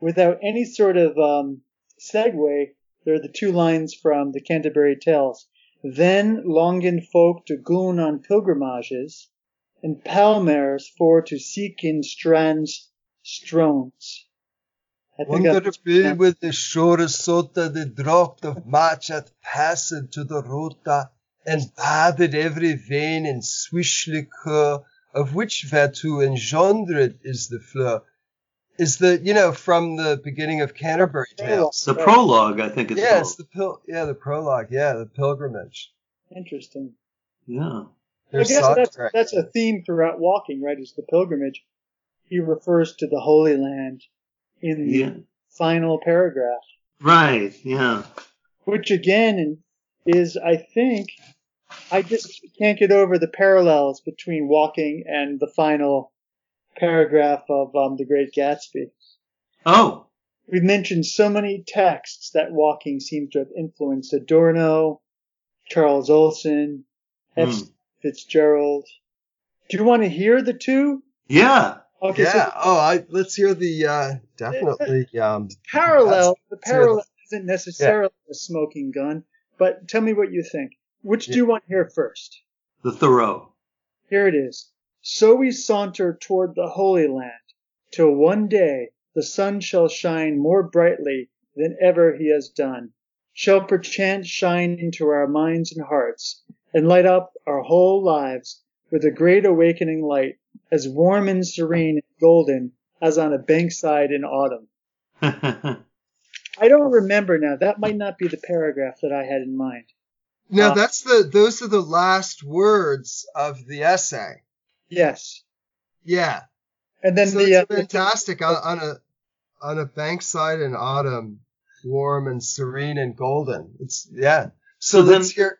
[0.00, 1.62] without any sort of um,
[2.00, 5.48] segue, there are the two lines from the Canterbury Tales.
[5.82, 9.28] Then longen folk to goon on pilgrimages,
[9.82, 12.90] and palmers for to seek in strands
[13.24, 14.27] Strones.
[15.20, 19.92] I think Wonder that's- be with the shore sota, the draught of match hath passed
[20.12, 21.10] to the rota,
[21.44, 28.02] and bathed every vein in swish liquor, of which thereto engendered is the fleur.
[28.78, 31.84] Is the, you know, from the beginning of Canterbury Tales.
[31.84, 35.92] The prologue, I think it's Yeah, it's the pil- yeah, the prologue, yeah, the pilgrimage.
[36.36, 36.92] Interesting.
[37.46, 37.86] Yeah.
[38.32, 40.78] I guess that's, that's a theme throughout walking, right?
[40.78, 41.64] Is the pilgrimage.
[42.24, 44.02] He refers to the Holy Land
[44.62, 45.14] in the Yeah.
[45.50, 46.62] final paragraph,
[47.00, 47.52] Right.
[47.64, 48.04] Yeah.
[48.64, 49.58] which again
[50.06, 51.08] is, I think,
[51.92, 56.12] I just can't get over the parallels between walking and the final
[56.76, 58.90] paragraph of um, The Great Gatsby.
[59.66, 60.06] Oh.
[60.50, 65.00] We've mentioned so many texts that walking seems to have influenced Adorno,
[65.68, 66.84] Charles Olson,
[67.36, 67.54] F.
[67.54, 67.64] Hmm.
[68.00, 68.86] Fitzgerald.
[69.68, 71.02] Do you want to hear the two?
[71.26, 71.78] Yeah.
[72.00, 72.32] Okay, yeah.
[72.32, 78.12] so oh, I let's hear the uh definitely um parallel, the Let's parallel isn't necessarily
[78.30, 79.24] a smoking gun,
[79.58, 80.72] but tell me what you think.
[81.02, 82.40] Which do you want to hear first?
[82.82, 83.52] The Thoreau.
[84.08, 84.70] Here it is.
[85.00, 87.32] So we saunter toward the Holy Land,
[87.92, 92.92] till one day the sun shall shine more brightly than ever he has done,
[93.32, 99.04] shall perchance shine into our minds and hearts, and light up our whole lives with
[99.04, 100.38] a great awakening light,
[100.72, 104.68] as warm and serene and golden as on a bankside in autumn.
[106.60, 107.56] I don't remember now.
[107.56, 109.84] That might not be the paragraph that I had in mind.
[110.50, 114.42] No, Uh, that's the those are the last words of the essay.
[114.88, 115.42] Yes.
[116.04, 116.42] Yeah.
[117.02, 118.94] And then so the, it's uh, fantastic on, on a
[119.60, 121.40] on a bankside in autumn,
[121.84, 123.74] warm and serene and golden.
[123.80, 124.46] It's yeah.
[124.78, 125.58] So, So then- let's hear.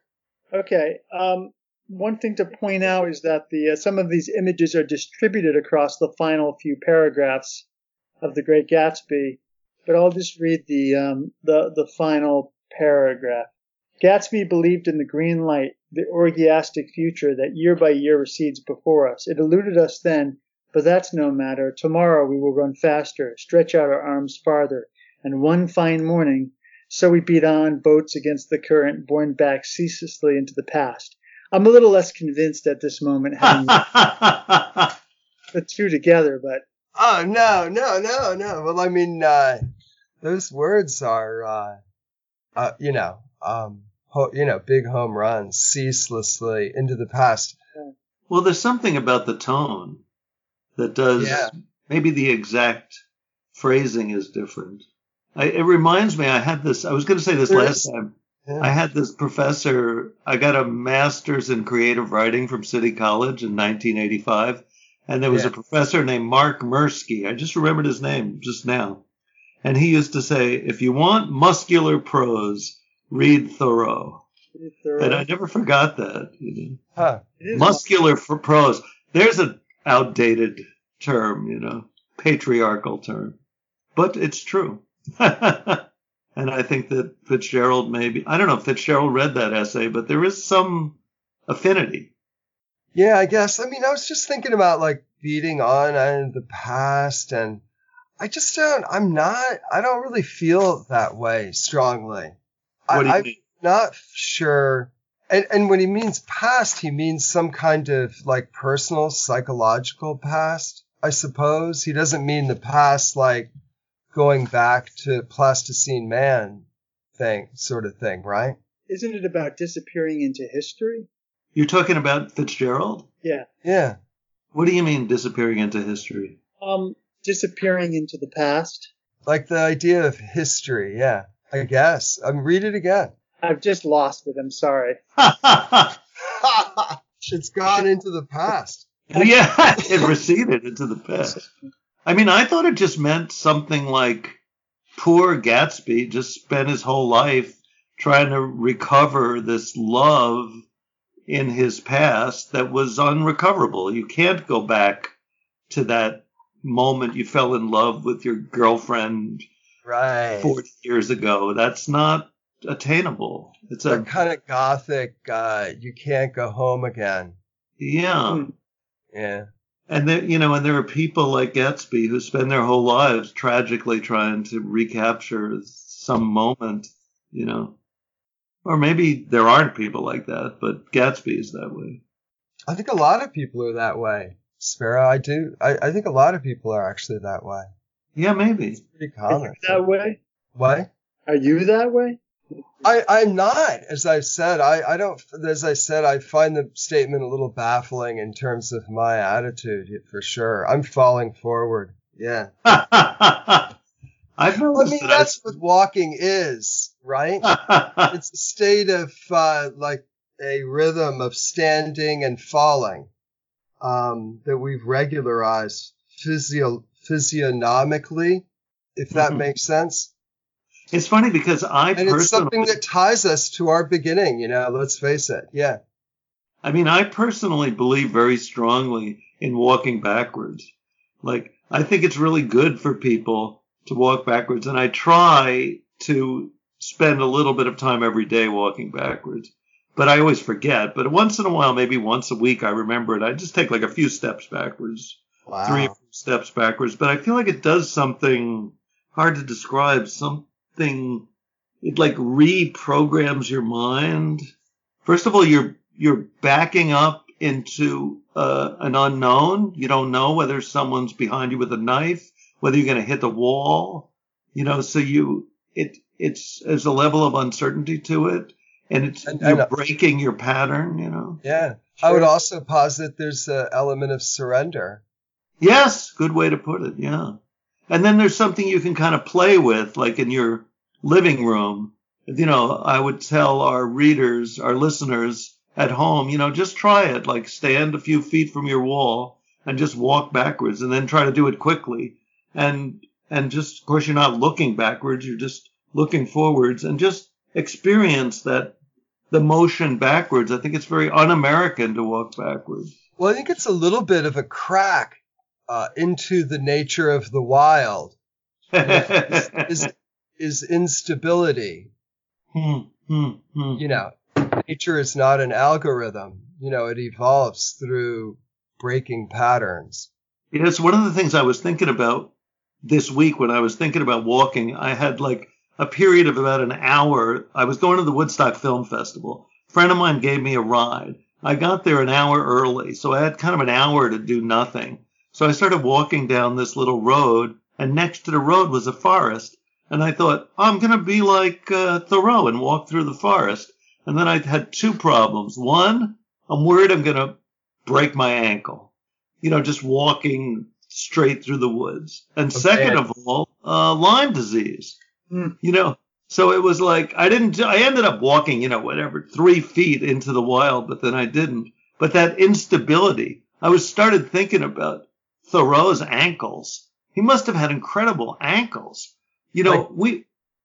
[0.52, 1.00] Okay.
[1.12, 1.52] Um,
[1.88, 5.56] one thing to point out is that the uh, some of these images are distributed
[5.56, 7.66] across the final few paragraphs
[8.20, 9.38] of The Great Gatsby,
[9.86, 13.46] but I'll just read the um, the the final paragraph.
[14.02, 19.12] Gatsby believed in the green light, the orgiastic future that year by year recedes before
[19.12, 19.26] us.
[19.26, 20.38] It eluded us then,
[20.72, 21.72] but that's no matter.
[21.76, 24.86] Tomorrow we will run faster, stretch out our arms farther,
[25.24, 26.52] and one fine morning
[26.90, 31.16] so we beat on boats against the current, borne back ceaselessly into the past.
[31.52, 33.66] I'm a little less convinced at this moment having
[35.52, 36.62] the two together, but
[37.00, 38.62] Oh no, no, no, no.
[38.62, 39.60] Well, I mean, uh,
[40.20, 41.76] those words are, uh,
[42.56, 47.56] uh, you know, um, ho- you know, big home runs ceaselessly into the past.
[48.28, 50.00] well, there's something about the tone
[50.76, 51.28] that does.
[51.28, 51.50] Yeah.
[51.88, 52.98] Maybe the exact
[53.52, 54.82] phrasing is different.
[55.36, 56.26] I, it reminds me.
[56.26, 56.84] I had this.
[56.84, 58.14] I was going to say this There last is- time.
[58.48, 58.60] Yeah.
[58.62, 60.14] I had this professor.
[60.26, 64.64] I got a master's in creative writing from City College in 1985,
[65.06, 65.48] and there was Yeah.
[65.48, 67.28] a professor named Mark Mirsky.
[67.28, 69.04] I just remembered his name just now,
[69.62, 72.80] and he used to say, "If you want muscular prose,
[73.10, 74.24] read Thoreau."
[74.60, 75.04] it's thorough.
[75.04, 76.32] And I never forgot that.
[76.40, 76.78] You know?
[76.96, 77.20] Huh.
[77.40, 78.82] Muscular for prose.
[79.12, 80.62] There's an outdated
[81.00, 81.84] term, you know,
[82.16, 83.38] patriarchal term,
[83.94, 84.80] but it's true.
[86.36, 90.08] and I think that Fitzgerald maybe, I don't know if Fitzgerald read that essay, but
[90.08, 90.98] there is some
[91.48, 92.12] affinity.
[92.94, 93.60] Yeah, I guess.
[93.60, 97.60] I mean, I was just thinking about like beating on in the past, and
[98.20, 98.84] I just don't.
[98.90, 99.58] I'm not.
[99.70, 102.32] I don't really feel that way strongly.
[102.86, 104.92] What do you I, I'm not sure.
[105.30, 110.84] And and when he means past, he means some kind of like personal psychological past,
[111.02, 111.84] I suppose.
[111.84, 113.52] He doesn't mean the past like
[114.18, 116.64] going back to Pleistocene Man
[117.14, 118.56] thing, sort of thing, right?
[118.88, 121.06] Isn't it about disappearing into history?
[121.54, 123.06] You're talking about Fitzgerald?
[123.22, 123.44] Yeah.
[123.62, 123.98] Yeah.
[124.50, 126.40] What do you mean disappearing into history?
[126.60, 128.92] Um, disappearing into the past.
[129.24, 130.98] Like the idea of history.
[130.98, 131.26] Yeah.
[131.52, 132.18] I guess.
[132.26, 133.12] I mean, read it again.
[133.40, 134.34] I've just lost it.
[134.36, 134.96] I'm sorry.
[137.30, 138.88] it's gone into the past.
[139.10, 141.48] yeah, it receded into the past.
[142.08, 144.30] I mean, I thought it just meant something like
[144.96, 147.54] poor Gatsby just spent his whole life
[147.98, 150.50] trying to recover this love
[151.26, 153.92] in his past that was unrecoverable.
[153.92, 155.10] You can't go back
[155.72, 156.24] to that
[156.62, 159.42] moment you fell in love with your girlfriend
[159.84, 160.40] Right.
[160.40, 161.52] 40 years ago.
[161.52, 162.30] That's not
[162.66, 163.52] attainable.
[163.68, 167.34] It's That a, kind of gothic, uh, you can't go home again.
[167.78, 168.34] yeah.
[168.34, 168.50] Hmm.
[169.12, 169.44] Yeah.
[169.88, 173.32] And there, you know, and there are people like Gatsby who spend their whole lives
[173.32, 176.88] tragically trying to recapture some moment,
[177.30, 177.74] you know.
[178.64, 182.02] Or maybe there aren't people like that, but Gatsby is that way.
[182.66, 184.36] I think a lot of people are that way.
[184.58, 185.08] Sparrow.
[185.08, 185.56] I do.
[185.60, 187.62] I, I think a lot of people are actually that way.
[188.14, 188.68] Yeah, maybe.
[188.68, 189.54] It's Pretty Are common.
[189.62, 190.20] you that way?
[190.52, 190.92] What?
[191.26, 192.18] Are you that way?
[192.84, 196.70] I, I'm not, as I said, I, I don't, as I said, I find the
[196.74, 200.66] statement a little baffling in terms of my attitude for sure.
[200.68, 201.92] I'm falling forward.
[202.16, 202.48] Yeah.
[204.40, 207.40] I've I mean, that that's what walking is, right?
[208.14, 210.06] It's a state of, uh, like
[210.40, 213.08] a rhythm of standing and falling,
[213.82, 218.44] um, that we've regularized physio, physiognomically,
[218.96, 219.38] if that Mhm.
[219.38, 220.12] makes sense.
[220.90, 224.68] It's funny because I And it's something that ties us to our beginning, you know,
[224.70, 225.44] let's face it.
[225.52, 225.78] Yeah.
[226.62, 230.70] I mean, I personally believe very strongly in walking backwards.
[231.22, 236.50] Like, I think it's really good for people to walk backwards, and I try to
[236.78, 239.50] spend a little bit of time every day walking backwards.
[239.96, 240.94] But I always forget.
[240.94, 243.22] But once in a while, maybe once a week, I remember it.
[243.22, 245.20] I just take like a few steps backwards.
[245.46, 245.66] Wow.
[245.66, 248.72] three steps backwards, but I feel like it does something
[249.12, 250.06] hard to describe.
[250.80, 254.40] It like reprograms your mind.
[255.04, 259.72] First of all, you're you're backing up into uh, an unknown.
[259.76, 263.20] You don't know whether someone's behind you with a knife, whether you're going to hit
[263.20, 264.10] the wall.
[264.54, 268.52] You know, so you it it's there's a level of uncertainty to it,
[268.90, 270.98] and it's And- you're and- breaking your pattern.
[270.98, 271.40] You know.
[271.44, 271.74] Yeah.
[272.02, 275.02] I would also posit there's an element of surrender.
[275.58, 276.94] Yes, good way to put it.
[276.96, 277.32] Yeah.
[277.90, 280.64] And then there's something you can kind of play with, like in your
[281.02, 281.92] living room.
[282.26, 287.04] You know, I would tell our readers, our listeners at home, you know, just try
[287.04, 287.26] it.
[287.26, 291.24] Like stand a few feet from your wall and just walk backwards and then try
[291.24, 292.16] to do it quickly.
[292.54, 295.26] And, and just, of course, you're not looking backwards.
[295.26, 298.76] You're just looking forwards and just experience that
[299.30, 300.52] the motion backwards.
[300.52, 302.94] I think it's very un-American to walk backwards.
[303.16, 305.16] Well, I think it's a little bit of a crack
[305.68, 308.14] uh, into the nature of the wild
[308.72, 309.88] is is
[310.40, 311.90] instability.
[312.52, 313.74] Hmm, hmm, hmm.
[313.78, 314.10] You know,
[314.68, 316.42] nature is not an algorithm.
[316.60, 318.38] You know, it evolves through
[318.78, 320.10] breaking patterns.
[320.50, 322.32] Yes, one of the things I was thinking about
[322.82, 325.48] this week when I was thinking about walking, I had like
[325.78, 327.46] a period of about an hour.
[327.54, 329.48] I was going to the Woodstock Film Festival.
[329.68, 331.16] A friend of mine gave me a ride.
[331.42, 334.40] I got there an hour early, so I had kind of an hour to do
[334.40, 335.04] nothing.
[335.32, 338.92] So I started walking down this little road, and next to the road was a
[338.92, 339.56] forest.
[339.90, 343.72] And I thought, I'm going to be like uh, Thoreau and walk through the forest.
[344.06, 345.56] And then I had two problems.
[345.56, 346.16] One,
[346.48, 347.36] I'm worried I'm going to
[347.86, 348.88] break my ankle
[349.40, 352.26] you know, just walking straight through the woods.
[352.36, 352.58] And Okay.
[352.58, 354.98] second of all, uh, Lyme disease.
[355.28, 355.48] Hmm.
[355.60, 355.98] You know,
[356.28, 357.60] so it was like I didn't.
[357.60, 361.26] I ended up walking, you know, whatever, three feet into the wild, but then I
[361.26, 361.72] didn't.
[361.98, 365.06] But that instability, I was started thinking about
[365.46, 366.88] Thoreau's ankles.
[367.12, 369.14] He must have had incredible ankles.
[369.52, 370.24] You know, Like- we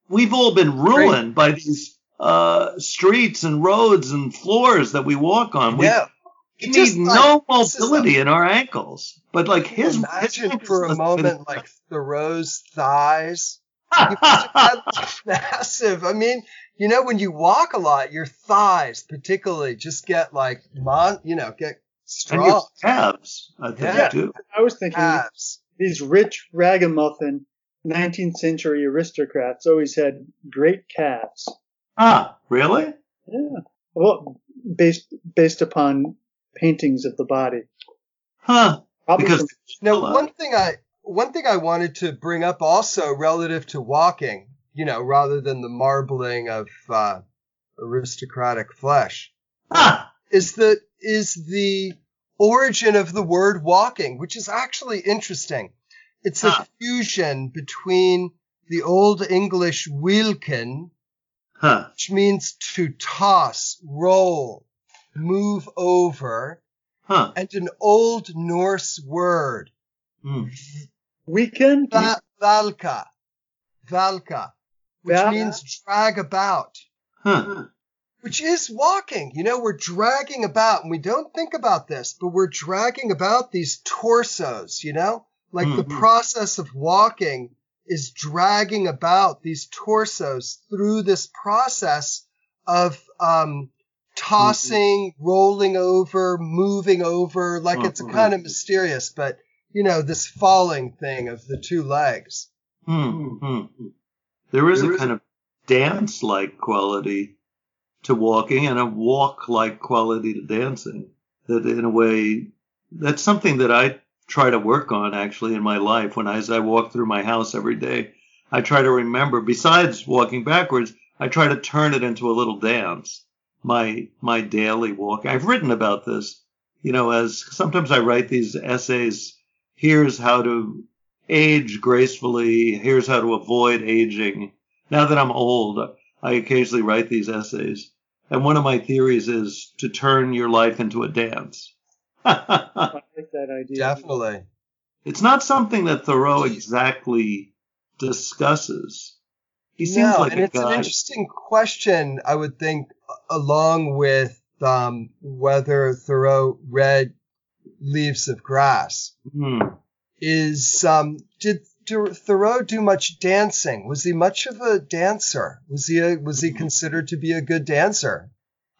[0.09, 5.55] we've all been ruined by these uh, streets and roads and floors that we walk
[5.55, 5.77] on.
[5.77, 6.05] We, yeah.
[6.61, 7.15] we Just need like-
[7.47, 9.19] no this is mobility in our ankles.
[9.31, 13.59] But like his, his Imagine ankles for a must been- moment like Thoreau's thighs.
[14.09, 14.75] you've had
[15.25, 16.03] massive.
[16.03, 16.43] I mean,
[16.77, 21.19] you know, when you walk a lot, your thighs, particularly, just get like mon.
[21.23, 21.81] You know, get
[22.31, 22.67] and your strong.
[22.81, 24.09] calves, I think Yeah.
[24.09, 24.33] too.
[24.55, 25.61] I was thinking Abs.
[25.79, 27.45] these rich ragamuffin
[27.85, 31.47] 19th century aristocrats always had great calves.
[31.97, 32.93] Ah, really?
[33.27, 33.59] Yeah.
[33.93, 34.41] Well,
[34.75, 36.15] based based upon
[36.55, 37.63] paintings of the body.
[38.37, 38.81] Huh?
[39.05, 39.47] Probably Because from-
[39.81, 44.47] Now, one thing I one thing I wanted to bring up also relative to walking,
[44.73, 47.21] you know, rather than the marbling of uh,
[47.77, 49.33] aristocratic flesh,
[49.71, 51.93] ah, is the is the
[52.39, 55.73] origin of the word walking, which is actually interesting.
[56.23, 56.65] It's a Ah.
[56.79, 58.31] fusion between
[58.67, 60.89] the Old English wilken,
[61.55, 61.89] huh?
[61.91, 64.65] which means to toss, roll,
[65.15, 66.61] move over,
[67.03, 67.33] Huh?
[67.35, 69.71] and an Old Norse word,
[70.21, 70.45] Hmm.
[71.25, 71.91] weekend.
[71.91, 73.05] va- valka,
[73.85, 74.53] valka,
[75.03, 76.77] which Val- means drag about.
[77.23, 77.65] Huh?
[78.21, 79.31] which is walking.
[79.35, 83.51] You know, we're dragging about, and we don't think about this, but we're dragging about
[83.51, 85.25] these torsos, you know?
[85.53, 85.99] Like the Mhm.
[85.99, 92.25] process of walking is dragging about these torsos through this process
[92.65, 93.69] of um,
[94.15, 97.59] tossing, rolling over, moving over.
[97.61, 98.11] Like it's Mhm.
[98.11, 99.37] kind of mysterious, but
[99.71, 102.49] you know, this falling thing of the two legs.
[102.85, 103.37] Hmm.
[103.37, 103.87] hmm.
[104.51, 105.21] There is a kind of
[105.67, 107.37] dance-like quality
[108.03, 111.11] to walking and a walk-like quality to dancing
[111.47, 112.51] that in a way
[112.91, 116.15] that's something that I try to work on actually in my life.
[116.15, 118.13] When I, as I walk through my house every day,
[118.51, 119.41] I try to remember.
[119.41, 123.25] Besides walking backwards, I try to turn it into a little dance.
[123.63, 125.25] My my daily walk.
[125.25, 126.41] I've written about this.
[126.81, 129.37] You know, as sometimes I write these essays.
[129.75, 130.83] Here's how to
[131.29, 132.75] age gracefully.
[132.75, 134.51] Here's how to avoid aging.
[134.89, 135.79] Now that I'm old,
[136.21, 137.91] I occasionally write these essays.
[138.29, 141.73] And one of my theories is to turn your life into a dance.
[142.25, 143.77] I like that idea.
[143.77, 144.43] Definitely.
[145.05, 147.53] It's not something that Thoreau exactly
[147.99, 149.17] discusses.
[149.75, 150.71] He seems no, like and a it's guy.
[150.71, 152.89] an interesting question, I would think,
[153.29, 157.13] along with um, whether Thoreau read
[157.81, 159.15] Leaves of Grass.
[159.35, 159.59] Hmm.
[160.19, 163.87] Is um, did Thoreau do much dancing?
[163.87, 165.59] Was he much of a dancer?
[165.67, 168.29] Was he a, was he considered to be a good dancer?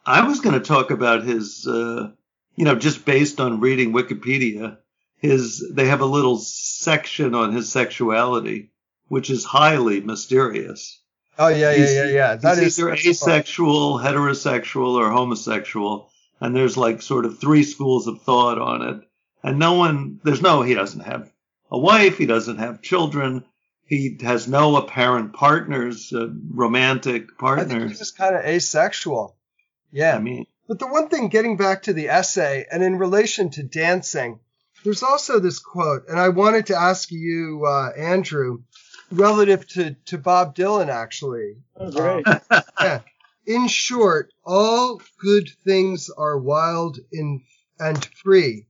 [0.06, 2.12] I was going to talk about his, uh,
[2.56, 4.78] you know, just based on reading Wikipedia.
[5.16, 8.72] His they have a little section on his sexuality,
[9.08, 11.00] which is highly mysterious.
[11.38, 12.34] Oh yeah, yeah, yeah, yeah.
[12.36, 13.30] That He's is either that's fun.
[13.30, 19.00] asexual, heterosexual, or homosexual, and there's like sort of three schools of thought on it.
[19.42, 21.30] And no one, there's no, he doesn't have
[21.70, 23.44] a wife, he doesn't have children,
[23.84, 27.98] he has no apparent partners, uh, romantic I think he partners.
[27.98, 29.36] was kind of asexual.
[29.90, 33.50] Yeah, I mean, But the one thing, getting back to the essay and in relation
[33.50, 34.40] to dancing,
[34.82, 38.62] there's also this quote, and I wanted to ask you, uh, Andrew,
[39.10, 41.56] relative to, to Bob Dylan, actually.
[41.76, 42.26] Oh, great.
[42.80, 43.00] Yeah.
[43.46, 47.42] In short, all good things are wild in,
[47.78, 48.66] and free.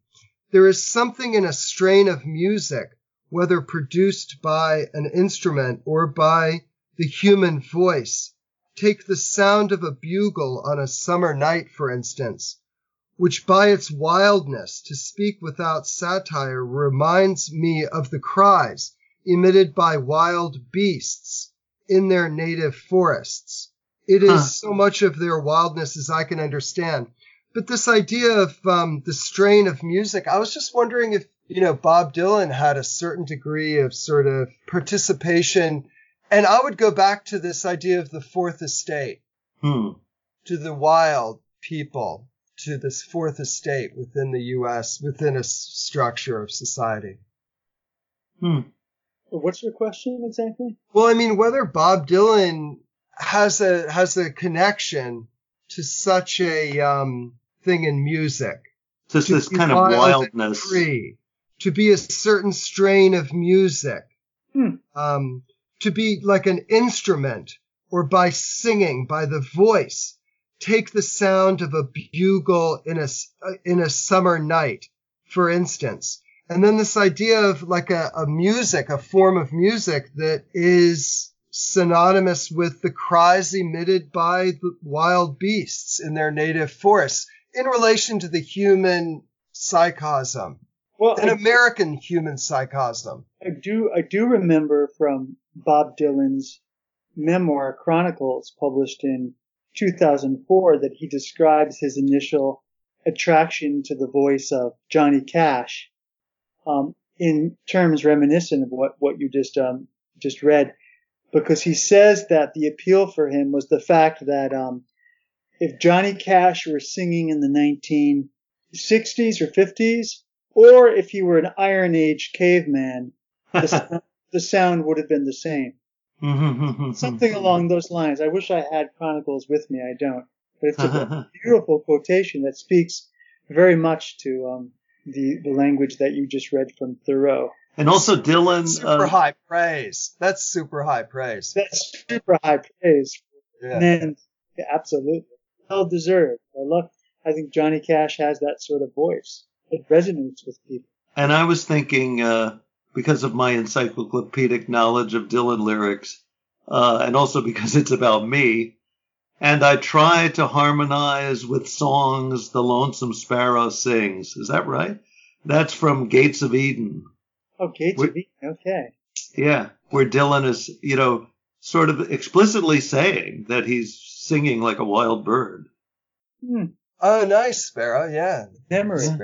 [0.50, 2.90] There is something in a strain of music,
[3.28, 6.62] whether produced by an instrument or by
[6.96, 8.32] the human voice.
[8.76, 12.58] Take the sound of a bugle on a summer night, for instance,
[13.16, 18.92] which by its wildness, to speak without satire, reminds me of the cries
[19.24, 21.52] emitted by wild beasts
[21.88, 23.70] in their native forests.
[24.08, 24.38] It is Huh.
[24.40, 27.06] so much of their wildness as I can understand.
[27.54, 31.60] But this idea of um, the strain of music, I was just wondering if, you
[31.60, 35.86] know, Bob Dylan had a certain degree of sort of participation.
[36.34, 39.20] And I would go back to this idea of the fourth estate,
[39.62, 39.90] hmm.
[40.46, 42.28] to the wild people,
[42.64, 47.18] to this fourth estate within the U.S., within a s- structure of society.
[48.40, 48.60] Hmm.
[49.30, 50.76] What's your question exactly?
[50.92, 52.78] Well, I mean, whether Bob Dylan
[53.16, 55.28] has a has a connection
[55.70, 58.60] to such a um, thing in music,
[59.08, 60.60] Just To this kind of wildness.
[60.60, 61.16] free,
[61.60, 64.02] to be a certain strain of music,
[64.52, 64.76] Hmm.
[64.96, 65.42] um,
[65.84, 67.58] to be like an instrument,
[67.90, 70.16] or by singing, by the voice.
[70.58, 73.06] Take the sound of a bugle in a
[73.42, 74.86] uh, in a summer night,
[75.26, 80.10] for instance, and then this idea of like a, a music, a form of music
[80.14, 87.26] that is synonymous with the cries emitted by the wild beasts in their native forests
[87.52, 89.22] in relation to the human
[89.54, 90.60] psychosm,
[90.98, 93.24] Well, an I, American human psychosm.
[93.42, 96.60] I do I do remember from Bob Dylan's
[97.16, 99.34] memoir Chronicles, published in
[99.76, 102.62] 2004, that he describes his initial
[103.06, 105.90] attraction to the voice of Johnny Cash
[106.66, 109.88] um, in terms reminiscent of what what you just um,
[110.18, 110.74] just read,
[111.32, 114.84] because he says that the appeal for him was the fact that um,
[115.60, 120.22] if Johnny Cash were singing in the 1960s or 50s,
[120.54, 123.12] or if you were an Iron Age caveman,
[123.52, 124.02] the, sound-
[124.32, 125.74] the sound would have been the same.
[126.94, 128.20] Something along those lines.
[128.20, 129.80] I wish I had Chronicles with me.
[129.82, 130.24] I don't.
[130.60, 133.08] But it's a beautiful quotation that speaks
[133.50, 134.70] very much to um,
[135.04, 137.50] the, the language that you just read from Thoreau.
[137.76, 138.66] and also Dylan.
[138.68, 140.14] Super uh, high praise.
[140.18, 141.52] That's super high praise.
[141.54, 143.20] That's super high praise.
[143.62, 143.78] Yeah.
[143.80, 144.16] And
[144.56, 145.26] yeah, absolutely.
[145.68, 146.40] Well deserved.
[146.54, 146.88] I love,
[147.26, 149.44] I think Johnny Cash has that sort of voice.
[149.70, 150.88] It resonates with people.
[151.16, 152.58] And I was thinking, uh,
[152.94, 156.22] because of my encyclopedic knowledge of Dylan lyrics,
[156.68, 158.76] uh, and also because it's about me,
[159.40, 164.36] and I try to harmonize with songs the lonesome sparrow sings.
[164.36, 165.00] Is that right?
[165.44, 167.04] That's from Gates of Eden.
[167.58, 168.10] Oh, Gates Wait.
[168.10, 168.30] of Eden.
[168.42, 168.92] Okay.
[169.36, 171.26] Yeah, where Dylan is, you know,
[171.60, 175.66] sort of explicitly saying that he's singing like a wild bird.
[176.44, 176.66] Hmm.
[177.00, 178.10] Oh, nice, Sparrow.
[178.10, 178.46] Yeah.
[178.70, 179.04] Memory.
[179.04, 179.16] Yeah.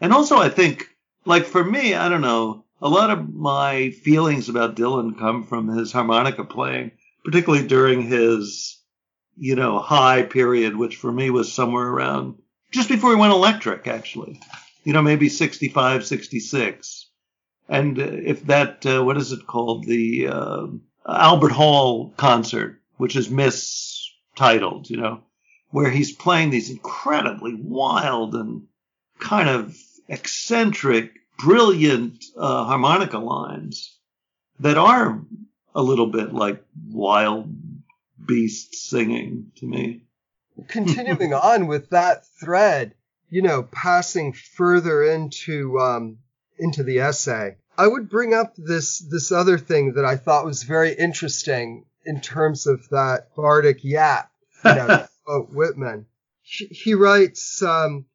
[0.00, 0.88] And also, I think,
[1.24, 5.68] like for me, I don't know, a lot of my feelings about Dylan come from
[5.68, 6.92] his harmonica playing,
[7.24, 8.78] particularly during his,
[9.36, 12.36] you know, high period, which for me was somewhere around
[12.70, 14.40] just before he went electric, actually.
[14.84, 17.10] you know, maybe 65, 66.
[17.68, 19.84] And if that, uh, what is it called?
[19.84, 20.66] The uh,
[21.08, 25.22] Albert Hall concert, which is mistitled, you know,
[25.70, 28.68] where he's playing these incredibly wild and
[29.18, 29.76] kind of
[30.08, 33.98] eccentric, brilliant uh, harmonica lines
[34.60, 35.20] that are
[35.74, 37.54] a little bit like wild
[38.26, 40.02] beasts singing to me.
[40.68, 42.94] Continuing on with that thread,
[43.28, 46.18] you know, passing further into um,
[46.58, 50.62] into the essay, I would bring up this this other thing that I thought was
[50.62, 54.30] very interesting in terms of that bardic yap,
[54.64, 55.06] you know,
[55.52, 56.06] Whitman.
[56.42, 58.06] He, he writes, um,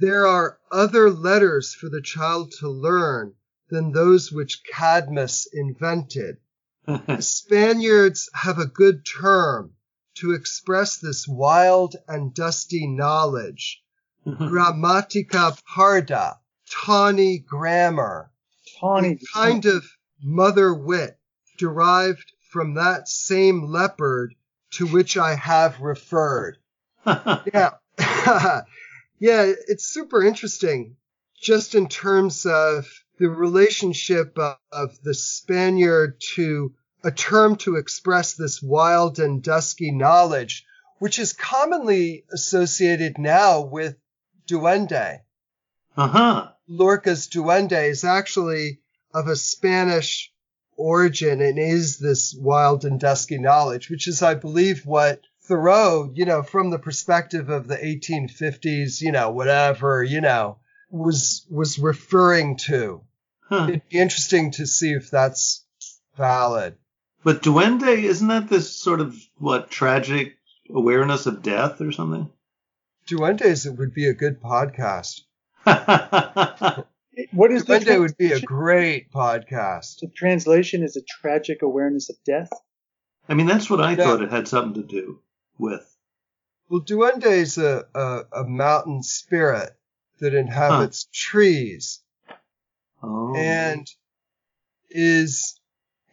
[0.00, 3.34] "There are other letters for the child to learn
[3.70, 6.38] than those which Cadmus invented.
[6.84, 9.74] the Spaniards have a good term
[10.16, 13.84] to express this wild and dusty knowledge.
[14.26, 16.38] Grammatica parda,
[16.68, 18.32] tawny grammar,
[18.80, 19.12] Tawny.
[19.12, 19.84] a kind of
[20.20, 21.18] mother wit
[21.56, 24.34] derived from that same leopard
[24.72, 26.58] to which I have referred.
[27.06, 27.74] Yeah.
[29.18, 30.96] Yeah, it's super interesting
[31.40, 32.86] just in terms of
[33.18, 36.72] the relationship of, of the Spaniard to
[37.04, 40.64] a term to express this wild and dusky knowledge,
[40.98, 43.96] which is commonly associated now with
[44.48, 45.20] duende.
[45.96, 46.48] uh-huh.
[46.66, 48.80] Lorca's duende is actually
[49.12, 50.32] of a Spanish
[50.76, 56.24] origin and is this wild and dusky knowledge, which is, I believe, what Thoreau, you
[56.24, 60.58] know, from the perspective of the 1850s, you know, whatever, you know,
[60.90, 63.02] was was referring to.
[63.42, 63.66] Huh.
[63.68, 65.64] It'd be interesting to see if that's
[66.16, 66.76] valid.
[67.22, 70.36] But duende, isn't that this sort of what tragic
[70.74, 72.30] awareness of death or something?
[73.06, 75.20] Duendes it would be a good podcast.
[77.30, 80.00] What is the, Duende would be a great podcast.
[80.00, 80.82] the translation?
[80.82, 82.50] Is a tragic awareness of death?
[83.28, 83.96] I mean, that's what I Yeah.
[84.04, 85.20] thought it had something to do
[85.58, 85.84] with.
[86.68, 89.70] Well, duende is a, a, a mountain spirit
[90.20, 92.00] that inhabits trees
[93.02, 93.34] Oh.
[93.36, 93.86] and
[94.88, 95.60] is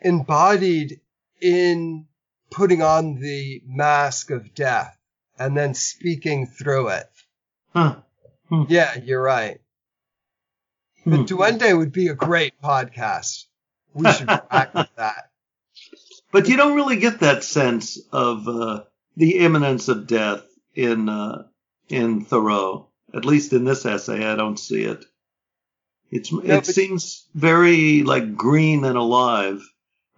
[0.01, 0.99] embodied
[1.41, 2.07] in
[2.49, 4.97] putting on the mask of death
[5.39, 7.09] and then speaking through it.
[7.73, 7.95] Huh.
[8.67, 9.61] Yeah, you're right.
[11.05, 11.11] Hmm.
[11.11, 13.45] But Duende would be a great podcast.
[13.93, 15.29] We should practice that.
[16.33, 18.83] But you don't really get that sense of uh,
[19.15, 20.43] the imminence of death
[20.75, 21.43] in uh,
[21.89, 22.87] in Thoreau.
[23.13, 25.03] At least in this essay, I don't see it.
[26.11, 29.61] It's it seems very like green and alive,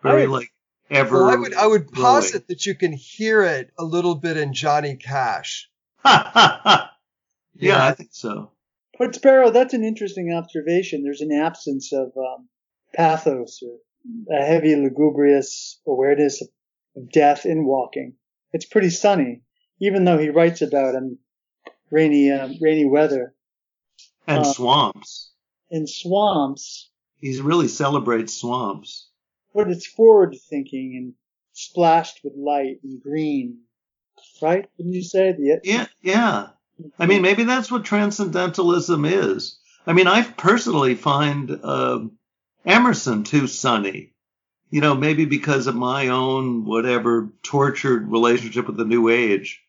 [0.02, 0.52] very I- like
[0.90, 1.26] ever.
[1.26, 2.04] Well, I would I would growing.
[2.04, 5.70] posit that you can hear it a little bit in Johnny Cash.
[6.06, 6.88] yeah,
[7.86, 8.52] I think so.
[9.00, 11.04] But Sparrow, that's an interesting observation.
[11.04, 12.48] There's an absence of um,
[12.94, 13.78] pathos or
[14.38, 16.48] a heavy lugubrious awareness of,
[16.96, 18.14] of death in walking.
[18.54, 19.42] It's pretty sunny,
[19.82, 21.18] even though he writes about um,
[21.92, 23.36] rainy um, rainy weather
[24.28, 25.32] And Uh, swamps.
[25.70, 26.92] in swamps.
[27.20, 29.10] He really celebrates swamps.
[29.54, 31.14] But it's forward thinking and
[31.54, 33.60] splashed with light and green,
[34.42, 34.70] right?
[34.78, 35.32] Wouldn't you say?
[35.34, 36.50] The, Yeah, yeah.
[37.00, 39.60] I mean, maybe that's what transcendentalism is.
[39.86, 42.18] I mean, I personally find um
[42.66, 44.13] Emerson too sunny.
[44.74, 49.62] You know, maybe because of my own whatever tortured relationship with the New Age,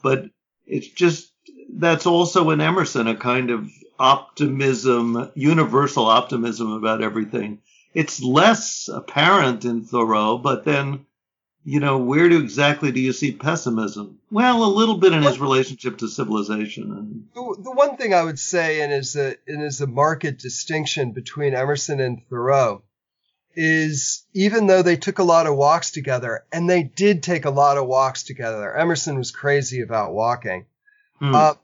[0.00, 0.26] but
[0.64, 1.32] it's just
[1.68, 7.62] that's also in Emerson a kind of optimism, universal optimism about everything.
[7.94, 11.04] It's less apparent in Thoreau, but then
[11.64, 14.20] you know, where do exactly do you see pessimism?
[14.30, 17.26] Well, a little bit in his relationship to civilization.
[17.34, 21.10] The, the one thing I would say, and is a and is a marked distinction
[21.10, 22.84] between Emerson and Thoreau,
[23.56, 27.50] is even though they took a lot of walks together, and they did take a
[27.50, 28.76] lot of walks together.
[28.76, 30.66] Emerson was crazy about walking.
[31.18, 31.34] Hmm.
[31.34, 31.54] Uh,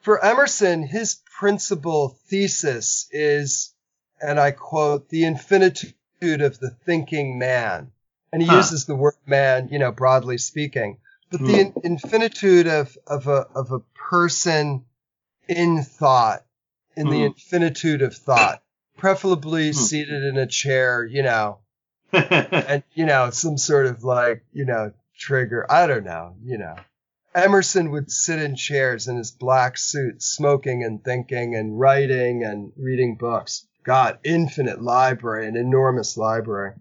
[0.00, 3.74] for Emerson, his principal thesis is,
[4.20, 7.90] and I quote, the infinitude of the thinking man.
[8.32, 8.56] And he Huh.
[8.56, 10.98] uses the word man, you know, broadly speaking,
[11.30, 14.84] but the in- infinitude of, of a, of a person
[15.48, 16.44] in thought,
[16.96, 17.26] in the Hmm.
[17.26, 18.62] infinitude of thought,
[18.96, 19.78] preferably Hmm.
[19.78, 21.58] seated in a chair, you know,
[22.12, 26.76] and you know some sort of like you know trigger i don't know you know.
[27.34, 32.72] Emerson would sit in chairs in his black suit smoking and thinking and writing and
[32.78, 33.66] reading books.
[33.84, 36.72] God infinite library an enormous library.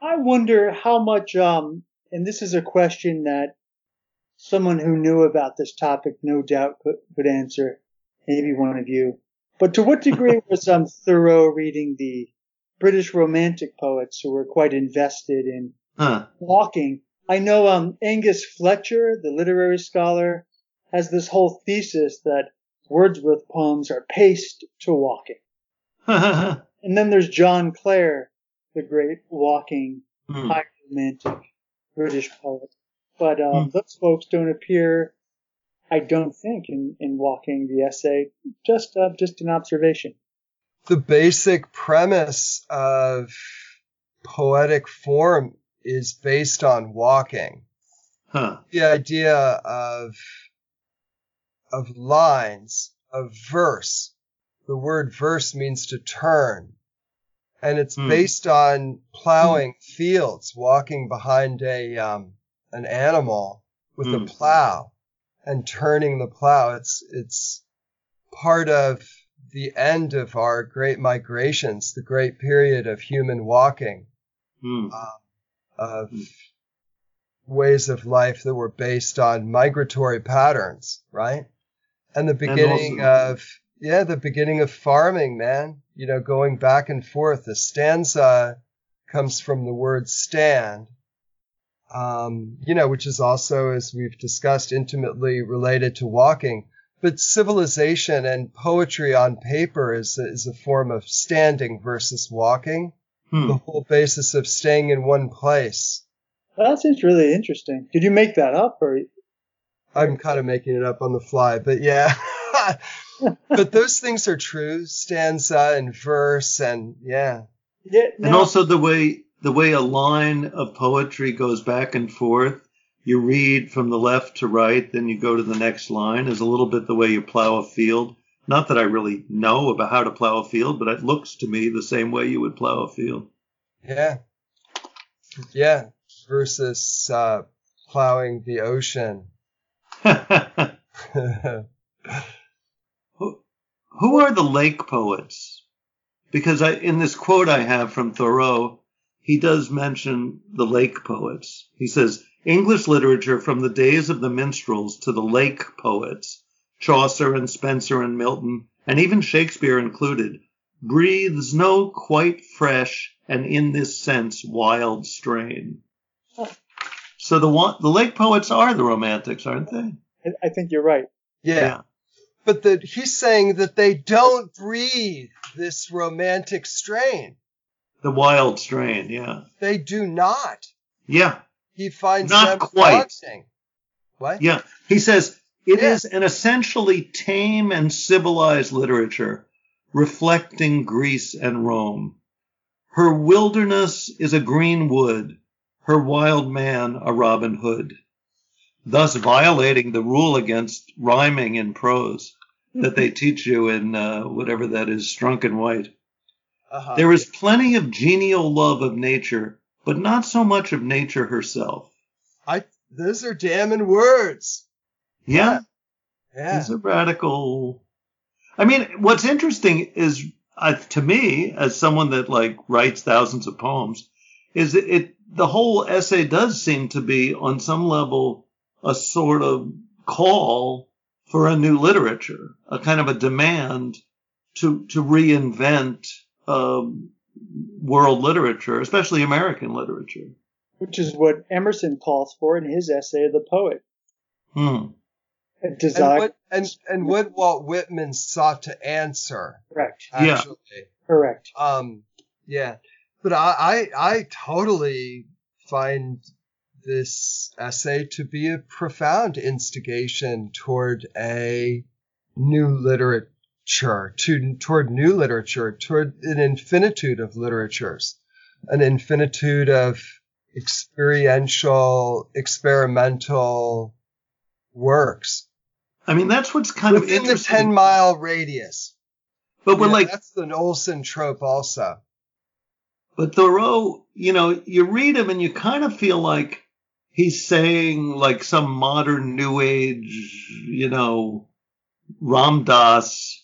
[0.00, 1.82] I wonder how much, um,
[2.12, 3.56] and this is a question that
[4.36, 7.80] someone who knew about this topic no doubt could, could answer,
[8.28, 9.18] maybe one of you.
[9.58, 12.28] But to what degree was um, Thoreau reading the
[12.80, 16.26] British Romantic poets who were quite invested in Huh.
[16.40, 17.02] walking?
[17.28, 20.46] I know um, Angus Fletcher, the literary scholar,
[20.92, 22.50] has this whole thesis that
[22.90, 25.38] Wordsworth poems are paced to walking.
[26.06, 28.30] And then there's John Clare,
[28.74, 30.48] the great walking Hmm.
[30.48, 31.38] high romantic
[31.96, 32.74] British poet.
[33.18, 33.70] But um, Hmm.
[33.70, 35.14] those folks don't appear,
[35.90, 38.30] I don't think, in, in Walking the essay.
[38.66, 40.14] Just uh, just an observation.
[40.86, 43.30] The basic premise of
[44.24, 47.62] poetic form is based on walking.
[48.28, 48.58] Huh.
[48.70, 50.14] The idea of
[51.72, 54.14] of lines, of verse.
[54.66, 56.72] The word verse means to turn.
[57.62, 58.08] And it's Hmm.
[58.08, 62.34] based on plowing fields, walking behind a um,
[62.72, 63.62] an animal
[63.96, 64.14] with Hmm.
[64.14, 64.92] a plow
[65.46, 66.74] and turning the plow.
[66.74, 67.62] It's it's
[68.32, 69.08] part of
[69.52, 74.06] the end of our great migrations, the great period of human walking,
[74.60, 74.88] Hmm.
[75.78, 76.22] of Hmm.
[77.46, 81.46] ways of life that were based on migratory patterns, right?
[82.14, 83.46] And the beginning also- of
[83.80, 85.82] yeah, the beginning of farming, man.
[85.94, 87.44] You know, going back and forth.
[87.44, 88.60] The stanza
[89.08, 90.88] comes from the word stand,
[91.94, 96.66] um, you know, which is also, as we've discussed, intimately related to walking.
[97.00, 102.92] But civilization and poetry on paper is a, is a form of standing versus walking.
[103.30, 103.48] Hmm.
[103.48, 106.02] The whole basis of staying in one place.
[106.56, 107.88] That seems really interesting.
[107.92, 109.00] Did you make that up, or
[109.94, 112.14] I'm kind of making it up on the fly, but yeah.
[113.48, 114.86] but those things are true.
[114.86, 117.42] Stanza and verse and yeah.
[117.84, 118.08] yeah?
[118.18, 122.66] And also the way the way a line of poetry goes back and forth.
[123.04, 126.40] You read from the left to right, then you go to the next line is
[126.40, 128.16] a little bit the way you plow a field.
[128.46, 131.46] Not that I really know about how to plow a field, but it looks to
[131.46, 133.28] me the same way you would plow a field.
[133.86, 134.20] Yeah.
[135.52, 135.88] Yeah.
[136.26, 137.42] Versus uh,
[137.90, 139.26] plowing the ocean.
[140.02, 140.14] who,
[143.90, 145.62] who are the lake poets?
[146.30, 148.80] Because I, in this quote I have from Thoreau,
[149.24, 151.70] he does mention the lake poets.
[151.76, 156.44] He says, English literature from the days of the minstrels to the lake poets,
[156.78, 160.40] Chaucer and Spenser and Milton, and even Shakespeare included,
[160.82, 165.80] breathes no quite fresh and in this sense wild strain.
[167.16, 169.94] So the the lake poets are the romantics, aren't they?
[170.26, 171.06] I, I think you're right.
[171.42, 171.80] yeah.
[172.44, 177.36] But that he's saying that they don't breathe this romantic strain.
[178.04, 179.44] The wild strain, yeah.
[179.60, 180.66] They do not.
[181.06, 181.38] Yeah,
[181.72, 182.90] He finds Not them quite.
[183.22, 183.46] daunting.
[184.18, 184.42] What?
[184.42, 184.60] yeah.
[184.88, 186.18] He says it is Yeah.
[186.18, 189.46] an essentially tame and civilized literature
[189.94, 192.16] reflecting Greece and Rome.
[192.88, 195.38] Her wilderness is a green wood,
[195.84, 197.94] her wild man a Robin Hood,
[198.84, 202.36] thus violating the rule against rhyming in prose
[202.74, 205.88] that they teach you in uh, whatever that is, Strunk and White.
[206.70, 206.94] Uh-huh.
[206.96, 211.90] There is plenty of genial love of nature, but not so much of nature herself.
[212.46, 212.64] I.
[212.90, 214.66] Those are damning words.
[215.26, 215.60] Yeah,
[216.36, 216.58] Yeah.
[216.58, 217.82] he's a radical.
[218.56, 220.24] I mean, what's interesting is,
[220.56, 224.08] uh, to me, as someone that like writes thousands of poems,
[224.54, 228.46] is it, it the whole essay does seem to be on some level
[228.84, 229.72] a sort of
[230.06, 230.88] call
[231.26, 233.96] for a new literature, a kind of a demand
[234.56, 236.06] to to reinvent
[236.46, 237.10] um,
[237.82, 240.28] world literature, especially American literature.
[240.78, 243.82] Which is what Emerson calls for in his essay, of The Poet.
[244.52, 244.86] Hmm.
[245.62, 246.18] A and desire.
[246.18, 250.08] what and, and what Walt Whitman sought to answer Correct.
[250.12, 250.42] Yeah.
[251.06, 251.50] Correct.
[251.56, 252.02] Um,
[252.46, 252.76] yeah,
[253.22, 255.26] but I, I, I totally
[255.66, 256.22] find
[256.84, 261.82] this essay to be a profound instigation toward a
[262.36, 262.68] new
[263.66, 268.18] literature, to, toward new literature, toward an infinitude of literatures,
[268.68, 270.02] an infinitude of
[270.56, 273.94] experiential, experimental
[274.72, 275.48] works
[276.06, 278.94] I mean, that's what's kind of within the 10 mile radius.
[279.64, 282.00] but we're Yeah, like, that's an Olson trope also.
[283.16, 286.62] But Thoreau, you know, you read him and you kind of feel like
[287.10, 291.48] he's saying like some modern new age, you know,
[292.20, 293.43] Ram Dass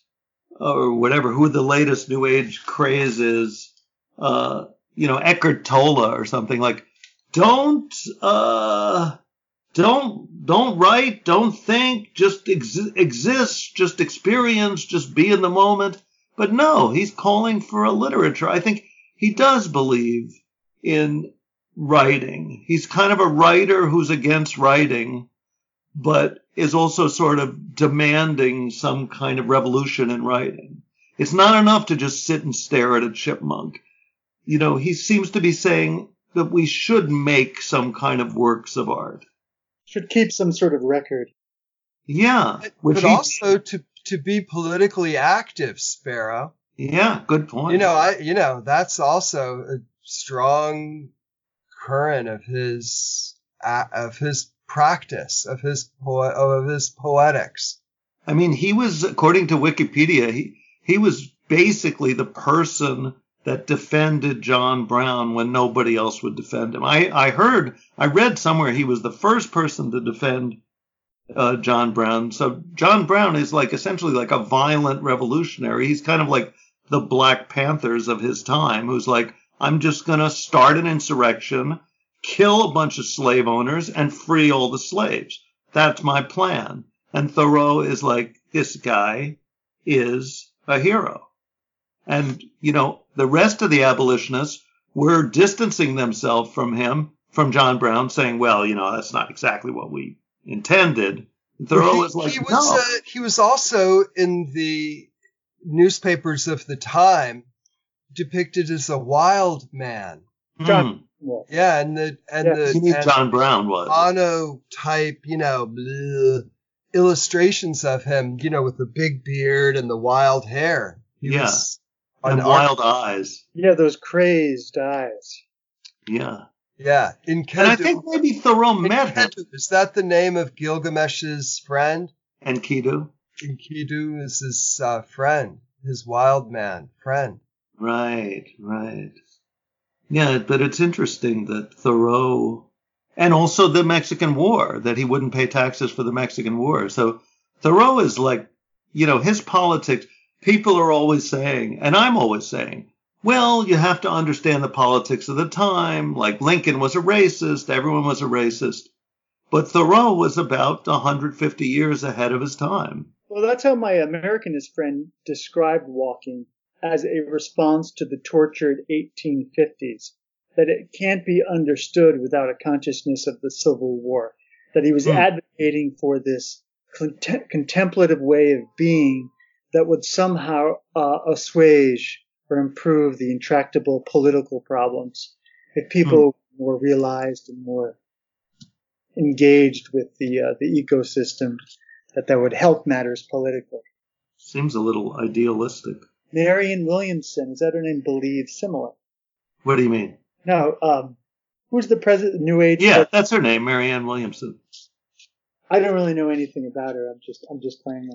[0.61, 3.73] or whatever, who the latest new age craze is,
[4.19, 6.85] uh, you know, Eckhart Tolle or something like,
[7.33, 9.17] don't, uh,
[9.73, 16.03] don't don't write, don't think, just ex- exist, just experience, just be in the moment.
[16.37, 18.49] But no, he's calling for a literature.
[18.49, 18.85] I think
[19.17, 20.35] he does believe
[20.83, 21.33] in
[21.77, 22.65] writing.
[22.67, 25.30] He's kind of a writer who's against writing,
[25.95, 30.83] but is also sort of demanding some kind of revolution in writing.
[31.19, 33.81] It's not enough to just sit and stare at a chipmunk.
[34.45, 38.77] You know, he seems to be saying that we should make some kind of works
[38.77, 39.25] of art.
[39.85, 41.31] Should keep some sort of record.
[42.07, 42.61] Yeah.
[42.83, 46.55] But also to to be politically active, Sparrow.
[46.77, 47.73] Yeah, good point.
[47.73, 51.11] You know, I you know, that's also a strong
[51.85, 57.81] current of his of his practice of his po- of his poetics.
[58.27, 63.15] I mean, he was according to Wikipedia, he he was basically the person
[63.45, 66.85] that defended John Brown when nobody else would defend him.
[66.85, 70.59] I, I heard, I read somewhere he was the first person to defend
[71.35, 72.33] uh, John Brown.
[72.33, 75.87] So John Brown is like essentially like a violent revolutionary.
[75.87, 76.53] He's kind of like
[76.91, 81.81] the Black Panthers of his time, who's like, I'm just going to start an insurrection,
[82.23, 85.43] kill a bunch of slave owners, and free all the slaves.
[85.73, 86.85] That's my plan.
[87.13, 89.39] And Thoreau is like, this guy
[89.87, 91.29] is a hero.
[92.07, 94.63] And, you know, the rest of the abolitionists
[94.95, 99.71] were distancing themselves from him, from John Brown, saying, well, you know, that's not exactly
[99.71, 101.27] what we intended.
[101.65, 102.77] Thoreau he, was like, he was no.
[102.77, 105.09] uh, he was also in the
[105.65, 107.45] newspapers of the time
[108.13, 110.23] depicted as a wild man.
[110.63, 111.05] John- Hmm.
[111.21, 111.41] Yeah.
[111.51, 113.89] Yeah, and the and Yeah, the You mean and John Brown was.
[113.89, 116.43] mono type, you know, bleh,
[116.95, 121.01] illustrations of him, you know, with the big beard and the wild hair.
[121.21, 121.43] He Yeah.
[121.43, 121.79] was
[122.25, 123.45] and an wild eyes.
[123.55, 125.43] Yeah, those crazed eyes.
[126.09, 126.45] Yeah.
[126.79, 129.29] Yeah, in And I think maybe Thoreau in met him.
[129.53, 132.11] Is that the name of Gilgamesh's friend?
[132.41, 133.11] And Kidu.
[133.43, 137.41] Enkidu is his uh, friend, his wild man friend.
[137.79, 139.13] Right, right.
[140.11, 142.67] Yeah, but it's interesting that Thoreau,
[143.17, 146.89] and also the Mexican War, that he wouldn't pay taxes for the Mexican War.
[146.89, 147.23] So
[147.61, 148.49] Thoreau is like,
[148.93, 150.07] you know, his politics,
[150.43, 152.91] people are always saying, and I'm always saying,
[153.23, 156.15] well, you have to understand the politics of the time.
[156.15, 158.89] Like Lincoln was a racist, everyone was a racist.
[159.51, 163.13] But Thoreau was about 150 years ahead of his time.
[163.29, 166.47] Well, that's how my Americanist friend described walking
[166.83, 170.13] as a response to the tortured 1850s,
[170.57, 174.35] that it can't be understood without a consciousness of the Civil War,
[174.75, 175.13] that he was Hmm.
[175.13, 176.63] advocating for this
[176.99, 179.31] contem- contemplative way of being
[179.73, 185.37] that would somehow uh, assuage or improve the intractable political problems
[185.77, 187.97] if people were realized and more
[189.17, 191.57] engaged with the uh, the ecosystem
[192.15, 193.81] that that would help matters politically.
[194.39, 195.97] Seems a little idealistic.
[196.33, 198.01] Marion Williamson, is that her name?
[198.01, 198.91] Believe similar.
[199.63, 200.19] What do you mean?
[200.45, 201.17] No, um,
[201.71, 202.83] who's the president of New Age?
[202.83, 204.59] Yeah, that's her name, Marianne Williamson.
[205.71, 207.11] I don't really know anything about her.
[207.11, 208.11] I'm just I'm just playing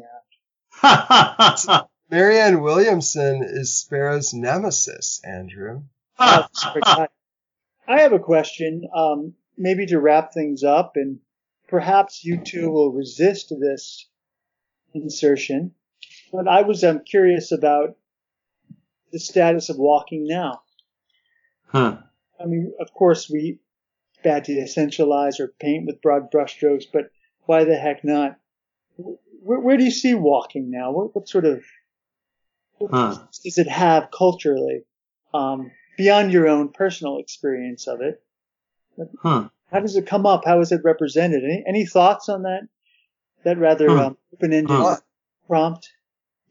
[0.83, 1.85] around.
[2.11, 5.83] Marianne Williamson is Sparrow's nemesis, Andrew.
[6.19, 7.07] Oh, I
[7.87, 11.19] I have a question, um, maybe to wrap things up, and
[11.67, 14.07] perhaps you two will resist this
[14.93, 15.73] insertion.
[16.31, 17.95] But I was um, curious about
[19.15, 20.61] the status of walking now.
[21.67, 21.95] huh.
[22.37, 23.59] I mean, of course, we
[24.25, 27.05] bad to essentialize or paint with broad brushstrokes, but
[27.45, 28.35] why the heck not?
[28.97, 30.91] Where, where do you see walking now?
[30.91, 31.63] What, what sort of
[32.91, 33.17] Huh.
[33.41, 34.83] does it have culturally
[35.33, 38.21] um, beyond your own personal experience of it?
[39.23, 39.47] Huh.
[39.71, 40.43] How does it come up?
[40.43, 41.41] How is it represented?
[41.45, 42.67] Any, any thoughts on that?
[43.45, 43.97] That rather Hmm.
[43.97, 44.97] um, open-ended
[45.47, 45.93] prompt.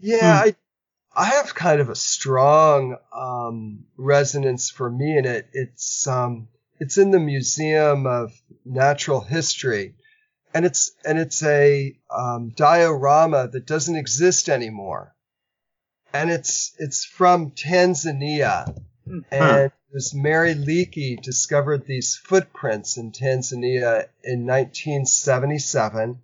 [0.01, 0.55] Yeah, I
[1.17, 5.49] I have kind of a strong um, resonance for me in it.
[5.53, 6.49] It's um,
[6.81, 8.33] it's in the Museum of
[8.65, 9.95] Natural History,
[10.53, 15.15] and it's and it's a um, diorama that doesn't exist anymore,
[16.13, 18.75] and it's it's from Tanzania,
[19.07, 19.21] Hmm.
[19.31, 26.23] and it was Mary Leakey discovered these footprints in Tanzania in 1977.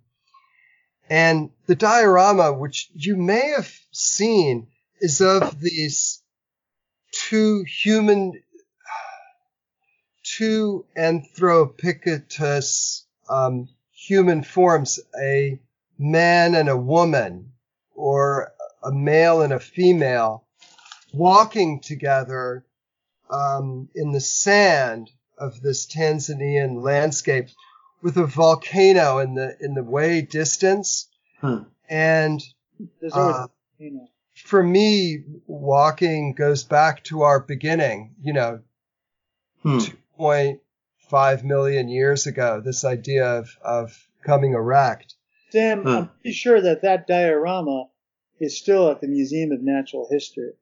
[1.09, 4.67] And the diorama, which you may have seen,
[5.01, 6.21] is of these
[7.11, 8.41] two human,
[10.23, 15.59] two anthropictus um, human forms, a
[15.97, 17.51] man and a woman,
[17.95, 18.51] or
[18.83, 20.45] a male and a female,
[21.13, 22.65] walking together
[23.29, 27.47] um, in the sand of this Tanzanian landscape
[28.01, 31.07] with a volcano in the in the way distance,
[31.39, 31.63] Huh.
[31.89, 32.41] and
[32.99, 33.47] There's always, uh,
[33.79, 34.07] you know,
[34.45, 38.15] for me, walking goes back to our beginning.
[38.21, 38.59] You know,
[39.63, 39.77] Hmm.
[40.17, 42.61] 2.5 million years ago.
[42.63, 45.15] This idea of of coming erect.
[45.51, 45.89] Sam, Huh.
[45.97, 47.87] I'm pretty sure that that diorama
[48.39, 50.53] is still at the Museum of Natural History.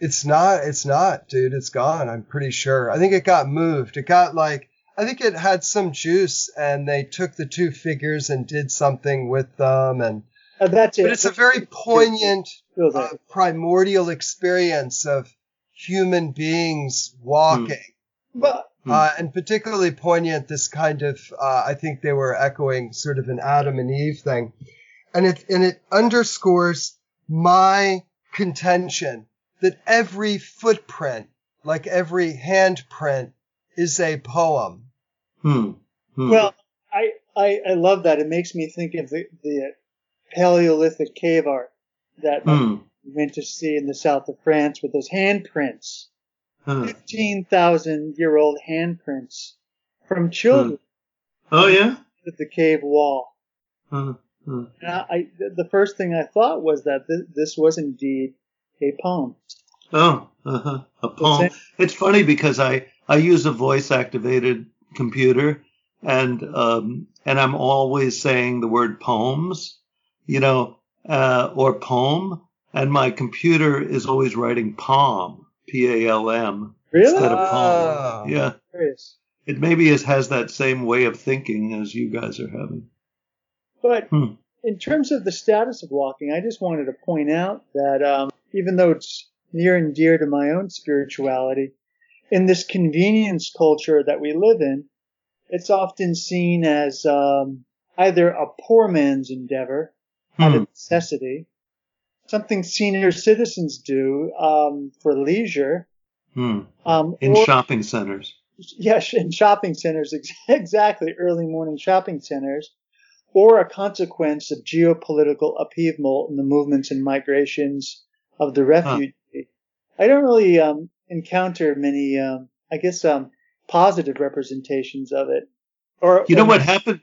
[0.00, 0.64] It's not.
[0.64, 1.52] It's not, dude.
[1.52, 2.08] It's gone.
[2.08, 2.90] I'm pretty sure.
[2.90, 3.96] I think it got moved.
[3.96, 4.68] It got like.
[4.96, 9.28] I think it had some juice, and they took the two figures and did something
[9.28, 10.00] with them.
[10.00, 10.22] And
[10.60, 11.02] Uh, that's it.
[11.04, 12.48] but it's a very poignant,
[12.78, 15.32] uh, primordial experience of
[15.72, 17.82] human beings walking.
[18.34, 18.92] But Hmm.
[18.92, 23.28] Uh, and particularly poignant, this kind of, uh, I think they were echoing sort of
[23.28, 24.54] an Adam and Eve thing.
[25.12, 26.96] And it, and it underscores
[27.28, 28.02] my
[28.32, 29.26] contention
[29.60, 31.28] that every footprint,
[31.62, 33.32] like every handprint,
[33.76, 34.84] is a poem.
[35.42, 35.72] Hmm.
[36.14, 36.30] Hmm.
[36.30, 36.54] Well,
[36.92, 38.18] I, I I love that.
[38.18, 39.72] It makes me think of the, the
[40.32, 41.72] Paleolithic cave art
[42.22, 42.76] that Hmm.
[43.04, 46.06] we went to see in the south of France with those handprints,
[46.64, 46.86] Huh.
[46.86, 49.52] fifteen thousand year old handprints
[50.06, 50.78] from children
[51.52, 51.96] Oh yeah.
[52.26, 53.34] at the cave wall.
[53.90, 54.14] Huh.
[54.48, 54.64] Huh.
[54.80, 58.34] And I, the first thing I thought was that th- this was indeed
[58.80, 59.36] a poem.
[59.92, 60.84] Oh, uh-huh.
[61.02, 61.50] a poem.
[61.78, 65.62] It's funny because I I use a voice activated computer,
[66.02, 69.78] and um and I'm always saying the word poems,
[70.30, 70.76] you know,
[71.08, 72.40] uh, or poem,
[72.72, 77.12] and my computer is always writing palm, P A L M, Really?
[77.12, 78.22] instead of Oh.
[78.22, 78.30] poem.
[78.30, 79.16] Yeah, Curious.
[79.46, 82.88] it maybe is, has that same way of thinking as you guys are having.
[83.82, 84.34] But Hmm.
[84.62, 88.30] in terms of the status of walking, I just wanted to point out that um,
[88.52, 91.72] even though it's near and dear to my own spirituality,
[92.30, 94.84] in this convenience culture that we live in,
[95.48, 97.64] it's often seen as um,
[97.98, 99.92] either a poor man's endeavor
[100.40, 100.56] out Hmm.
[100.58, 101.46] of necessity,
[102.28, 105.88] something senior citizens do um, for leisure,
[106.34, 106.60] Hmm.
[106.86, 108.34] um, In or shopping centers.
[108.78, 110.14] yes, in shopping centers,
[110.48, 112.72] exactly, early morning shopping centers,
[113.32, 118.04] or a consequence of geopolitical upheaval in the movements and migrations
[118.38, 119.14] of the refugee.
[119.98, 123.30] I don't really um, encounter many, um, I guess, um,
[123.68, 125.48] positive representations of it.
[126.00, 127.00] Or You know what happened?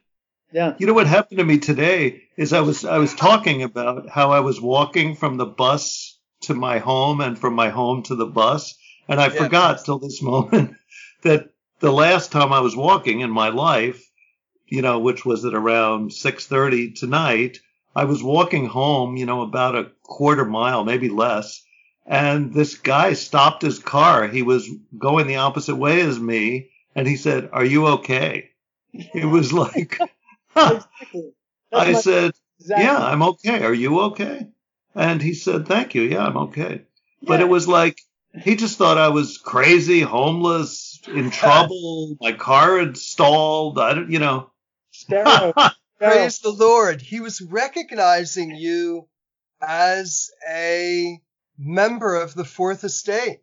[0.52, 0.76] Yeah.
[0.78, 4.32] You know what happened to me today is I was I was talking about how
[4.32, 8.26] I was walking from the bus to my home and from my home to the
[8.26, 8.76] bus,
[9.08, 9.44] and I Yeah.
[9.44, 10.76] forgot till this moment
[11.24, 14.04] that the last time I was walking in my life,
[14.68, 17.60] you know, which was at around 6:30 tonight,
[17.96, 21.62] I was walking home, you know, about a quarter mile, maybe less,
[22.06, 24.28] and this guy stopped his car.
[24.28, 28.50] He was going the opposite way as me, and he said, "Are you okay?"
[28.94, 30.00] It was like
[30.58, 31.32] Exactly.
[31.74, 32.86] I my- said, exactly.
[32.86, 33.64] yeah, I'm okay.
[33.64, 34.48] Are you okay?
[34.96, 36.02] And he said, thank you.
[36.04, 36.84] Yeah, I'm okay.
[37.22, 37.46] But Yeah.
[37.46, 38.00] it was like,
[38.42, 42.16] he just thought I was crazy, homeless, in trouble.
[42.22, 43.80] My car had stalled.
[43.80, 44.50] I don't, you know.
[44.92, 45.52] Sparrow.
[45.56, 45.72] Sparrow.
[46.00, 47.02] Praise the Lord.
[47.02, 49.08] He was recognizing you
[49.62, 51.20] as a
[51.58, 53.40] member of the Fourth Estate.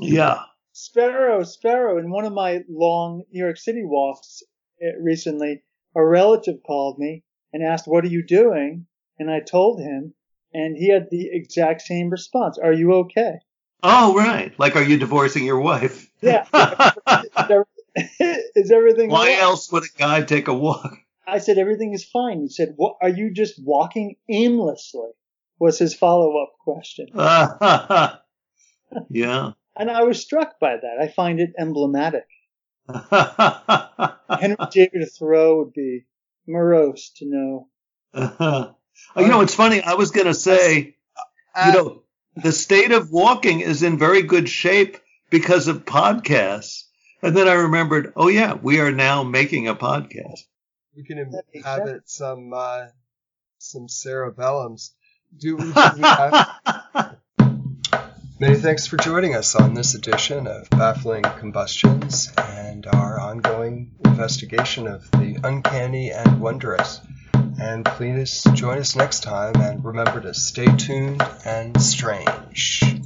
[0.00, 0.40] yeah.
[0.72, 4.42] Sparrow, Sparrow, in one of my long New York City walks
[4.80, 5.62] eh, recently,
[5.96, 8.86] a relative called me and asked, What are you doing?
[9.18, 10.14] And I told him,
[10.52, 13.40] and he had the exact same response Are you okay?
[13.82, 14.52] Oh, right.
[14.58, 16.10] Like, are you divorcing your wife?
[16.20, 16.46] Yeah.
[18.54, 19.38] is everything Why right?
[19.38, 20.98] else would a guy take a walk?
[21.26, 22.40] I said, Everything is fine.
[22.40, 25.10] He said, What are you just walking aimlessly?
[25.58, 27.08] Was his follow up question.
[29.10, 29.52] yeah.
[29.76, 30.98] And I was struck by that.
[31.00, 32.26] I find it emblematic.
[34.40, 36.06] Henry David Thoreau would be
[36.46, 37.68] morose to know.
[39.16, 39.82] you know, it's funny.
[39.82, 40.96] I was going to say,
[41.66, 42.02] you know,
[42.36, 44.96] the state of walking is in very good shape
[45.30, 46.84] because of podcasts.
[47.22, 50.40] And then I remembered, oh yeah, we are now making a podcast.
[50.96, 52.86] we can inhabit some uh,
[53.58, 54.90] some cerebellums.
[55.36, 57.16] Do we, do we have,
[58.40, 64.86] many thanks for joining us on this edition of Baffling Combustions and our ongoing investigation
[64.86, 67.00] of the uncanny and wondrous.
[67.60, 72.97] And please join us next time and remember to stay tuned and strange.